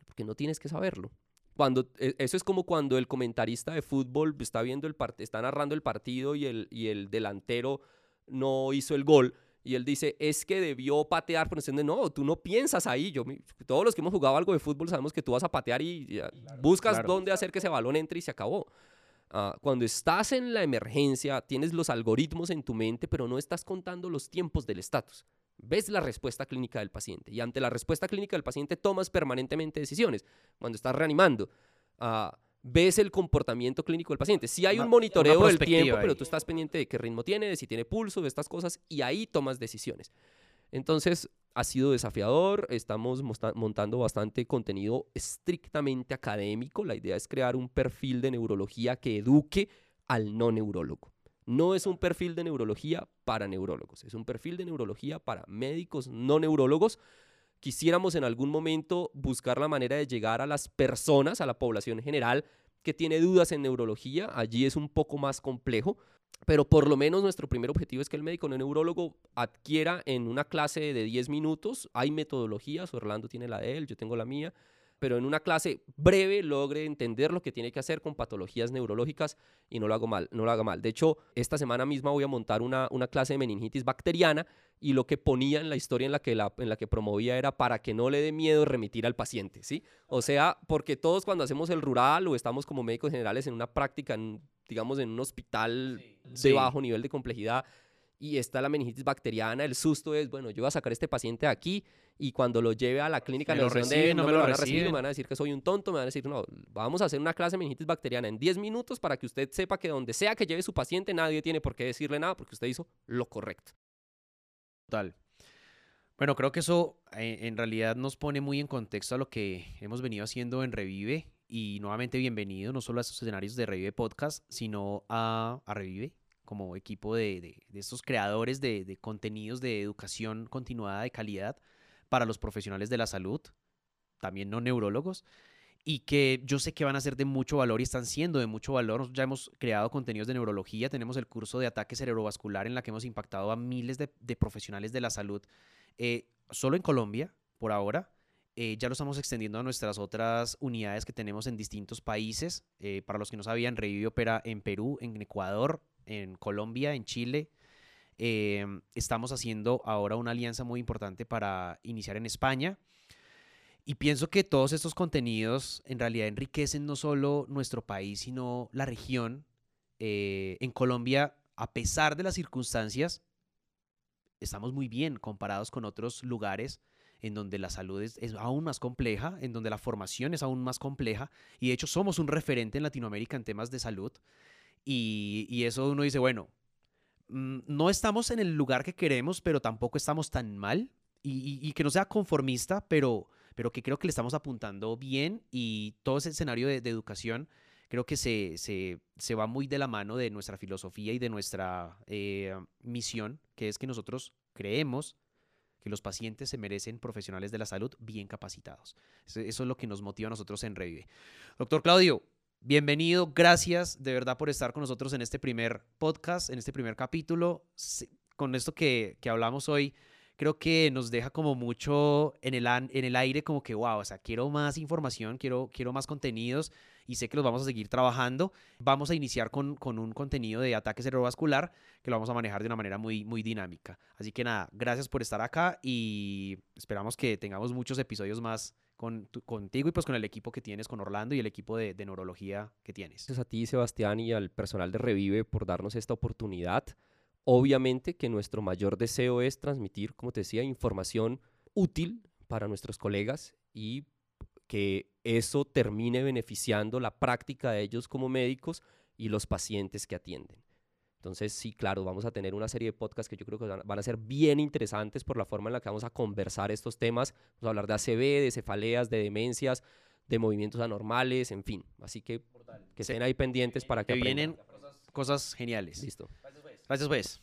porque 0.04 0.24
no 0.24 0.34
tienes 0.34 0.58
que 0.58 0.68
saberlo. 0.68 1.10
Cuando, 1.56 1.88
e, 1.98 2.14
eso 2.18 2.36
es 2.36 2.44
como 2.44 2.64
cuando 2.64 2.98
el 2.98 3.08
comentarista 3.08 3.72
de 3.72 3.82
fútbol 3.82 4.36
está 4.40 4.62
viendo 4.62 4.86
el 4.86 4.94
está 5.18 5.40
narrando 5.40 5.74
el 5.74 5.82
partido 5.82 6.34
y 6.34 6.46
el, 6.46 6.68
y 6.70 6.88
el 6.88 7.10
delantero 7.10 7.80
no 8.26 8.72
hizo 8.72 8.94
el 8.94 9.04
gol. 9.04 9.34
Y 9.64 9.74
él 9.74 9.84
dice, 9.84 10.16
es 10.20 10.46
que 10.46 10.60
debió 10.60 11.04
patear, 11.06 11.48
pero 11.48 11.60
no, 11.82 12.10
tú 12.10 12.24
no 12.24 12.36
piensas 12.36 12.86
ahí. 12.86 13.10
Yo, 13.10 13.24
todos 13.66 13.84
los 13.84 13.94
que 13.94 14.00
hemos 14.00 14.12
jugado 14.12 14.36
algo 14.36 14.52
de 14.52 14.60
fútbol 14.60 14.88
sabemos 14.88 15.12
que 15.12 15.22
tú 15.22 15.32
vas 15.32 15.42
a 15.42 15.50
patear 15.50 15.82
y, 15.82 16.20
buscas 16.60 17.04
dónde 17.04 17.32
hacer 17.32 17.50
que 17.50 17.58
ese 17.58 17.68
balón 17.68 17.96
entre 17.96 18.18
y 18.18 18.22
se 18.22 18.30
acabó. 18.30 18.66
Ah, 19.30 19.56
cuando 19.60 19.84
estás 19.84 20.30
en 20.30 20.54
la 20.54 20.62
emergencia, 20.62 21.40
tienes 21.40 21.72
los 21.72 21.90
algoritmos 21.90 22.50
en 22.50 22.62
tu 22.62 22.74
mente, 22.74 23.08
pero 23.08 23.26
no 23.26 23.38
estás 23.38 23.64
contando 23.64 24.08
los 24.08 24.30
tiempos 24.30 24.66
del 24.66 24.78
estatus 24.78 25.26
ves 25.58 25.88
la 25.88 26.00
respuesta 26.00 26.46
clínica 26.46 26.78
del 26.78 26.90
paciente 26.90 27.30
y 27.30 27.40
ante 27.40 27.60
la 27.60 27.70
respuesta 27.70 28.08
clínica 28.08 28.36
del 28.36 28.44
paciente 28.44 28.76
tomas 28.76 29.10
permanentemente 29.10 29.80
decisiones. 29.80 30.24
Cuando 30.58 30.76
estás 30.76 30.94
reanimando, 30.94 31.48
ah, 31.98 32.36
ves 32.62 32.98
el 32.98 33.10
comportamiento 33.10 33.84
clínico 33.84 34.12
del 34.12 34.18
paciente. 34.18 34.48
Si 34.48 34.66
hay 34.66 34.78
un 34.78 34.88
monitoreo 34.88 35.46
del 35.46 35.58
tiempo, 35.58 35.96
pero 36.00 36.16
tú 36.16 36.24
estás 36.24 36.44
pendiente 36.44 36.78
de 36.78 36.88
qué 36.88 36.98
ritmo 36.98 37.22
tiene, 37.22 37.46
de 37.46 37.56
si 37.56 37.66
tiene 37.66 37.84
pulso, 37.84 38.22
de 38.22 38.28
estas 38.28 38.48
cosas, 38.48 38.80
y 38.88 39.02
ahí 39.02 39.26
tomas 39.26 39.58
decisiones. 39.58 40.12
Entonces, 40.72 41.30
ha 41.54 41.64
sido 41.64 41.92
desafiador, 41.92 42.66
estamos 42.70 43.22
montando 43.22 43.98
bastante 43.98 44.46
contenido 44.46 45.06
estrictamente 45.14 46.12
académico. 46.12 46.84
La 46.84 46.96
idea 46.96 47.16
es 47.16 47.28
crear 47.28 47.56
un 47.56 47.68
perfil 47.68 48.20
de 48.20 48.32
neurología 48.32 48.96
que 48.96 49.18
eduque 49.18 49.68
al 50.08 50.36
no 50.36 50.50
neurólogo. 50.50 51.12
No 51.46 51.74
es 51.74 51.86
un 51.86 51.98
perfil 51.98 52.34
de 52.34 52.44
neurología 52.44 53.08
para 53.26 53.48
neurólogos, 53.48 54.04
es 54.04 54.14
un 54.14 54.24
perfil 54.24 54.56
de 54.56 54.64
neurología 54.64 55.18
para 55.18 55.44
médicos 55.48 56.06
no 56.08 56.38
neurólogos. 56.38 56.98
Quisiéramos 57.60 58.14
en 58.14 58.22
algún 58.22 58.48
momento 58.48 59.10
buscar 59.12 59.58
la 59.58 59.68
manera 59.68 59.96
de 59.96 60.06
llegar 60.06 60.40
a 60.40 60.46
las 60.46 60.68
personas, 60.68 61.40
a 61.40 61.46
la 61.46 61.58
población 61.58 62.00
general 62.00 62.44
que 62.82 62.94
tiene 62.94 63.20
dudas 63.20 63.50
en 63.50 63.62
neurología. 63.62 64.30
Allí 64.32 64.64
es 64.64 64.76
un 64.76 64.88
poco 64.88 65.18
más 65.18 65.40
complejo, 65.40 65.96
pero 66.44 66.64
por 66.64 66.88
lo 66.88 66.96
menos 66.96 67.22
nuestro 67.22 67.48
primer 67.48 67.68
objetivo 67.68 68.00
es 68.00 68.08
que 68.08 68.16
el 68.16 68.22
médico 68.22 68.48
no 68.48 68.56
neurólogo 68.56 69.16
adquiera 69.34 70.02
en 70.06 70.28
una 70.28 70.44
clase 70.44 70.94
de 70.94 71.02
10 71.02 71.28
minutos, 71.28 71.90
hay 71.94 72.12
metodologías, 72.12 72.94
Orlando 72.94 73.28
tiene 73.28 73.48
la 73.48 73.58
de 73.58 73.76
él, 73.76 73.88
yo 73.88 73.96
tengo 73.96 74.14
la 74.14 74.24
mía, 74.24 74.54
pero 74.98 75.18
en 75.18 75.24
una 75.24 75.40
clase 75.40 75.82
breve 75.96 76.42
logre 76.42 76.84
entender 76.84 77.32
lo 77.32 77.42
que 77.42 77.52
tiene 77.52 77.72
que 77.72 77.78
hacer 77.78 78.00
con 78.00 78.14
patologías 78.14 78.70
neurológicas 78.72 79.36
y 79.68 79.78
no 79.78 79.88
lo 79.88 79.94
hago 79.94 80.06
mal, 80.06 80.28
no 80.32 80.44
lo 80.44 80.50
haga 80.50 80.62
mal. 80.62 80.82
De 80.82 80.88
hecho, 80.88 81.18
esta 81.34 81.58
semana 81.58 81.84
misma 81.86 82.10
voy 82.10 82.24
a 82.24 82.28
montar 82.28 82.62
una, 82.62 82.88
una 82.90 83.08
clase 83.08 83.34
de 83.34 83.38
meningitis 83.38 83.84
bacteriana 83.84 84.46
y 84.80 84.92
lo 84.92 85.06
que 85.06 85.16
ponía 85.16 85.60
en 85.60 85.70
la 85.70 85.76
historia 85.76 86.06
en 86.06 86.12
la 86.12 86.18
que, 86.18 86.34
la, 86.34 86.52
en 86.58 86.68
la 86.68 86.76
que 86.76 86.86
promovía 86.86 87.38
era 87.38 87.56
para 87.56 87.80
que 87.80 87.94
no 87.94 88.10
le 88.10 88.20
dé 88.20 88.32
miedo 88.32 88.64
remitir 88.64 89.06
al 89.06 89.14
paciente, 89.14 89.62
¿sí? 89.62 89.82
O 90.06 90.22
sea, 90.22 90.58
porque 90.66 90.96
todos 90.96 91.24
cuando 91.24 91.44
hacemos 91.44 91.70
el 91.70 91.80
rural 91.80 92.26
o 92.28 92.34
estamos 92.34 92.66
como 92.66 92.82
médicos 92.82 93.10
generales 93.10 93.46
en 93.46 93.54
una 93.54 93.72
práctica, 93.72 94.18
digamos, 94.68 94.98
en 94.98 95.10
un 95.10 95.20
hospital 95.20 96.02
de 96.24 96.52
bajo 96.52 96.80
nivel 96.80 97.02
de 97.02 97.08
complejidad, 97.08 97.64
y 98.18 98.38
está 98.38 98.60
la 98.60 98.68
meningitis 98.68 99.04
bacteriana, 99.04 99.64
el 99.64 99.74
susto 99.74 100.14
es, 100.14 100.30
bueno, 100.30 100.50
yo 100.50 100.62
voy 100.62 100.68
a 100.68 100.70
sacar 100.70 100.90
a 100.90 100.94
este 100.94 101.08
paciente 101.08 101.46
de 101.46 101.52
aquí 101.52 101.84
y 102.18 102.32
cuando 102.32 102.62
lo 102.62 102.72
lleve 102.72 103.00
a 103.00 103.08
la 103.08 103.20
clínica 103.20 103.54
me 103.54 103.60
lo 103.60 103.68
no, 103.68 103.74
me, 103.74 104.32
lo, 104.32 104.38
van 104.38 104.52
a 104.52 104.56
recibir, 104.56 104.86
me 104.86 104.92
van 104.92 105.04
a 105.04 105.08
decir 105.08 105.26
que 105.26 105.36
soy 105.36 105.52
un 105.52 105.60
tonto, 105.60 105.92
me 105.92 105.96
van 105.96 106.04
a 106.04 106.06
decir, 106.06 106.26
no, 106.26 106.44
vamos 106.72 107.02
a 107.02 107.06
hacer 107.06 107.20
una 107.20 107.34
clase 107.34 107.54
de 107.54 107.58
meningitis 107.58 107.86
bacteriana 107.86 108.28
en 108.28 108.38
10 108.38 108.58
minutos 108.58 108.98
para 108.98 109.16
que 109.16 109.26
usted 109.26 109.50
sepa 109.52 109.78
que 109.78 109.88
donde 109.88 110.14
sea 110.14 110.34
que 110.34 110.46
lleve 110.46 110.62
su 110.62 110.72
paciente 110.72 111.12
nadie 111.12 111.42
tiene 111.42 111.60
por 111.60 111.74
qué 111.74 111.84
decirle 111.84 112.18
nada 112.18 112.36
porque 112.36 112.54
usted 112.54 112.66
hizo 112.66 112.88
lo 113.06 113.26
correcto. 113.26 113.72
Total. 114.86 115.14
Bueno, 116.16 116.34
creo 116.34 116.50
que 116.50 116.60
eso 116.60 116.98
eh, 117.18 117.40
en 117.42 117.58
realidad 117.58 117.96
nos 117.96 118.16
pone 118.16 118.40
muy 118.40 118.60
en 118.60 118.66
contexto 118.66 119.14
a 119.14 119.18
lo 119.18 119.28
que 119.28 119.66
hemos 119.80 120.00
venido 120.00 120.24
haciendo 120.24 120.64
en 120.64 120.72
Revive 120.72 121.26
y 121.48 121.78
nuevamente 121.80 122.16
bienvenido 122.16 122.72
no 122.72 122.80
solo 122.80 123.00
a 123.00 123.02
estos 123.02 123.20
escenarios 123.20 123.56
de 123.56 123.66
Revive 123.66 123.92
Podcast, 123.92 124.42
sino 124.48 125.04
a, 125.10 125.60
a 125.66 125.74
Revive 125.74 126.14
como 126.46 126.76
equipo 126.76 127.14
de, 127.14 127.60
de, 127.68 127.78
estos 127.78 128.00
creadores 128.00 128.62
de, 128.62 128.86
de 128.86 128.96
contenidos 128.96 129.60
de 129.60 129.82
educación 129.82 130.46
continuada 130.46 131.02
de 131.02 131.10
calidad 131.10 131.58
para 132.08 132.24
los 132.24 132.38
profesionales 132.38 132.88
de 132.88 132.96
la 132.96 133.06
salud, 133.06 133.40
también 134.20 134.48
no 134.48 134.62
neurólogos, 134.62 135.24
y 135.88 136.00
que 136.00 136.42
yo 136.44 136.58
sé 136.58 136.74
que 136.74 136.84
van 136.84 136.96
a 136.96 137.00
ser 137.00 137.14
de 137.14 137.24
mucho 137.24 137.58
valor 137.58 137.80
y 137.80 137.84
están 137.84 138.06
siendo 138.06 138.40
de 138.40 138.46
mucho 138.46 138.72
valor. 138.72 139.12
ya 139.12 139.22
hemos 139.22 139.52
creado 139.58 139.88
contenidos 139.88 140.26
de 140.26 140.34
neurología, 140.34 140.90
tenemos 140.90 141.16
el 141.16 141.28
curso 141.28 141.60
de 141.60 141.68
ataque 141.68 141.94
cerebrovascular 141.94 142.66
en 142.66 142.74
la 142.74 142.82
que 142.82 142.90
hemos 142.90 143.04
impactado 143.04 143.52
a 143.52 143.56
miles 143.56 143.96
de, 143.96 144.08
profesionales 144.36 144.92
de 144.92 145.00
la 145.00 145.10
salud, 145.10 145.42
eh, 145.96 146.28
solo 146.50 146.76
en 146.76 146.82
Colombia, 146.82 147.32
por 147.58 147.70
ahora. 147.70 148.10
Eh, 148.56 148.76
ya 148.78 148.88
lo 148.88 148.94
estamos 148.94 149.18
extendiendo 149.18 149.60
a 149.60 149.62
nuestras 149.62 149.98
otras 149.98 150.56
unidades 150.60 151.04
que 151.04 151.12
tenemos 151.12 151.46
en 151.46 151.56
distintos 151.56 152.00
países. 152.00 152.64
Eh, 152.80 153.02
para 153.06 153.18
los 153.18 153.30
que 153.30 153.36
no 153.36 153.44
sabían, 153.44 153.76
Revive 153.76 154.08
opera 154.08 154.40
en 154.44 154.62
Perú, 154.62 154.98
en 155.00 155.20
Ecuador, 155.22 155.82
en 156.06 156.36
Colombia, 156.36 156.94
en 156.94 157.04
Chile, 157.04 157.50
Em, 158.18 158.80
estamos 158.94 159.30
haciendo 159.32 159.82
ahora 159.84 160.16
una 160.16 160.30
alianza 160.30 160.64
muy 160.64 160.80
importante 160.80 161.26
para 161.26 161.80
iniciar 161.82 162.16
en 162.16 162.26
España. 162.26 162.78
Y 163.84 163.96
pienso 163.96 164.30
que 164.30 164.42
todos 164.42 164.72
estos 164.72 164.94
contenidos 164.94 165.82
en 165.86 165.98
realidad 165.98 166.26
enriquecen 166.26 166.86
no 166.86 166.96
solo 166.96 167.46
nuestro 167.48 167.82
país, 167.84 168.20
sino 168.20 168.68
la 168.72 168.86
región. 168.86 169.44
Eh, 169.98 170.56
en 170.60 170.72
Colombia, 170.72 171.36
a 171.56 171.72
pesar 171.72 172.16
de 172.16 172.22
las 172.22 172.34
circunstancias, 172.34 173.22
estamos 174.40 174.72
muy 174.72 174.88
bien 174.88 175.16
comparados 175.16 175.70
con 175.70 175.84
otros 175.84 176.22
lugares 176.22 176.80
en 177.20 177.34
donde 177.34 177.58
la 177.58 177.70
salud 177.70 178.02
es, 178.02 178.18
aún 178.38 178.64
más 178.64 178.78
compleja, 178.78 179.38
en 179.40 179.52
donde 179.52 179.70
la 179.70 179.78
formación 179.78 180.34
es 180.34 180.42
aún 180.42 180.62
más 180.62 180.78
compleja, 180.78 181.30
y 181.58 181.68
de 181.68 181.74
hecho 181.74 181.86
somos 181.86 182.18
un 182.18 182.28
referente 182.28 182.78
en 182.78 182.82
Latinoamérica 182.82 183.36
en 183.36 183.44
temas 183.44 183.70
de 183.70 183.78
salud, 183.78 184.12
y, 184.88 185.64
eso 185.64 185.90
uno 185.90 186.04
dice, 186.04 186.18
bueno, 186.20 186.48
mm, 187.28 187.58
no 187.66 187.90
estamos 187.90 188.30
en 188.30 188.38
el 188.38 188.54
lugar 188.54 188.84
que 188.84 188.94
queremos, 188.94 189.40
pero 189.40 189.60
tampoco 189.60 189.98
estamos 189.98 190.30
tan 190.30 190.56
mal, 190.56 190.90
y, 191.28 191.72
que 191.72 191.82
no 191.82 191.90
sea 191.90 192.06
conformista, 192.06 192.86
pero, 192.86 193.28
pero 193.56 193.72
que 193.72 193.82
creo 193.82 193.98
que 193.98 194.06
le 194.06 194.10
estamos 194.10 194.32
apuntando 194.32 194.96
bien, 194.96 195.42
y 195.50 195.96
todo 196.04 196.18
ese 196.18 196.28
escenario 196.28 196.68
de, 196.68 196.76
educación 196.76 197.48
creo 197.88 198.06
que 198.06 198.16
se, 198.16 198.56
se, 198.58 199.34
va 199.34 199.48
muy 199.48 199.66
de 199.66 199.78
la 199.78 199.88
mano 199.88 200.16
de 200.16 200.30
nuestra 200.30 200.56
filosofía 200.56 201.12
y 201.12 201.18
de 201.18 201.28
nuestra 201.28 201.98
eh, 202.06 202.56
misión, 202.82 203.40
que 203.56 203.68
es 203.68 203.78
que 203.78 203.88
nosotros 203.88 204.32
creemos 204.52 205.16
que 205.86 205.90
los 205.90 206.02
pacientes 206.02 206.50
se 206.50 206.58
merecen 206.58 206.98
profesionales 206.98 207.52
de 207.52 207.58
la 207.58 207.64
salud 207.64 207.94
bien 208.00 208.26
capacitados. 208.26 208.96
Eso, 209.24 209.40
es 209.40 209.60
lo 209.60 209.76
que 209.76 209.86
nos 209.86 210.02
motiva 210.02 210.26
a 210.26 210.30
nosotros 210.30 210.64
en 210.64 210.74
Revive. 210.74 211.06
Doctor 211.60 211.80
Claudio, 211.80 212.24
bienvenido, 212.60 213.32
gracias 213.34 214.02
de 214.02 214.12
verdad 214.12 214.36
por 214.36 214.48
estar 214.48 214.72
con 214.72 214.80
nosotros 214.80 215.12
en 215.12 215.22
este 215.22 215.38
primer 215.38 215.82
podcast, 215.98 216.50
en 216.50 216.58
este 216.58 216.72
primer 216.72 216.96
capítulo. 216.96 217.64
Con 218.36 218.54
esto 218.54 218.74
que, 218.74 219.16
que 219.20 219.30
hablamos 219.30 219.68
hoy, 219.68 219.94
creo 220.36 220.58
que 220.58 220.90
nos 220.92 221.10
deja 221.10 221.30
como 221.30 221.54
mucho 221.54 222.34
en 222.42 222.54
el, 222.54 222.66
en 222.66 223.04
el 223.04 223.16
aire, 223.16 223.42
como 223.42 223.62
que, 223.62 223.74
wow, 223.74 223.98
o 223.98 224.04
sea, 224.04 224.18
quiero 224.18 224.48
más 224.50 224.78
información, 224.78 225.38
quiero, 225.38 225.70
quiero 225.72 225.92
más 225.92 226.06
contenidos 226.06 226.72
y 227.06 227.14
sé 227.16 227.28
que 227.28 227.36
los 227.36 227.44
vamos 227.44 227.62
a 227.62 227.64
seguir 227.64 227.88
trabajando. 227.88 228.52
Vamos 228.78 229.10
a 229.10 229.14
iniciar 229.14 229.50
con, 229.50 229.76
con 229.76 229.98
un 229.98 230.12
contenido 230.12 230.60
de 230.60 230.74
ataque 230.74 231.02
cerebrovascular 231.02 231.72
que 232.02 232.10
lo 232.10 232.16
vamos 232.16 232.30
a 232.30 232.34
manejar 232.34 232.62
de 232.62 232.66
una 232.66 232.76
manera 232.76 232.98
muy, 232.98 233.24
muy 233.24 233.42
dinámica. 233.42 233.98
Así 234.16 234.32
que 234.32 234.44
nada, 234.44 234.68
gracias 234.72 235.08
por 235.08 235.22
estar 235.22 235.40
acá 235.40 235.78
y 235.82 236.58
esperamos 236.74 237.16
que 237.16 237.36
tengamos 237.36 237.72
muchos 237.72 237.98
episodios 237.98 238.40
más 238.40 238.74
con, 238.96 239.28
contigo 239.44 239.88
y 239.88 239.92
pues 239.92 240.06
con 240.06 240.14
el 240.14 240.24
equipo 240.24 240.52
que 240.52 240.60
tienes, 240.60 240.88
con 240.88 241.00
Orlando 241.00 241.34
y 241.34 241.40
el 241.40 241.46
equipo 241.46 241.76
de, 241.76 241.94
de 241.94 242.06
neurología 242.06 242.72
que 242.82 242.92
tienes. 242.92 243.26
Gracias 243.26 243.38
a 243.38 243.48
ti, 243.48 243.66
Sebastián, 243.66 244.20
y 244.20 244.32
al 244.32 244.50
personal 244.50 244.92
de 244.92 244.98
Revive 244.98 245.44
por 245.44 245.66
darnos 245.66 245.94
esta 245.94 246.14
oportunidad. 246.14 246.84
Obviamente 247.44 248.16
que 248.16 248.28
nuestro 248.28 248.62
mayor 248.62 248.96
deseo 248.96 249.40
es 249.40 249.60
transmitir, 249.60 250.14
como 250.14 250.32
te 250.32 250.40
decía, 250.40 250.62
información 250.62 251.40
útil 251.74 252.22
para 252.48 252.68
nuestros 252.68 252.98
colegas 252.98 253.54
y 253.72 254.04
que 254.66 255.12
eso 255.22 255.64
termine 255.64 256.22
beneficiando 256.22 256.98
la 257.00 257.18
práctica 257.18 257.70
de 257.70 257.82
ellos 257.82 258.08
como 258.08 258.28
médicos 258.28 258.82
y 259.16 259.28
los 259.28 259.46
pacientes 259.46 260.06
que 260.06 260.16
atienden. 260.16 260.58
Entonces, 261.16 261.52
sí, 261.52 261.72
claro, 261.72 262.04
vamos 262.04 262.24
a 262.24 262.30
tener 262.30 262.54
una 262.54 262.68
serie 262.68 262.88
de 262.88 262.92
podcasts 262.92 263.28
que 263.28 263.36
yo 263.36 263.44
creo 263.44 263.58
que 263.58 263.66
van 263.66 263.98
a 263.98 264.02
ser 264.02 264.16
bien 264.16 264.60
interesantes 264.60 265.24
por 265.24 265.36
la 265.36 265.44
forma 265.44 265.68
en 265.68 265.74
la 265.74 265.80
que 265.80 265.88
vamos 265.88 266.04
a 266.04 266.10
conversar 266.10 266.70
estos 266.70 266.98
temas. 266.98 267.34
Vamos 267.60 267.64
a 267.64 267.68
hablar 267.68 267.86
de 267.86 267.94
ACV, 267.94 268.42
de 268.42 268.50
cefaleas, 268.52 269.10
de 269.10 269.18
demencias, 269.18 269.82
de 270.28 270.38
movimientos 270.38 270.80
anormales, 270.80 271.50
en 271.50 271.64
fin. 271.64 271.84
Así 272.00 272.20
que 272.20 272.42
que 272.94 273.02
estén 273.02 273.22
ahí 273.22 273.34
pendientes 273.34 273.84
para 273.84 274.04
que, 274.04 274.14
que 274.14 274.20
vienen 274.20 274.56
cosas 275.12 275.54
geniales. 275.54 276.02
Listo. 276.02 276.28
Gracias, 276.88 277.08
pues. 277.08 277.42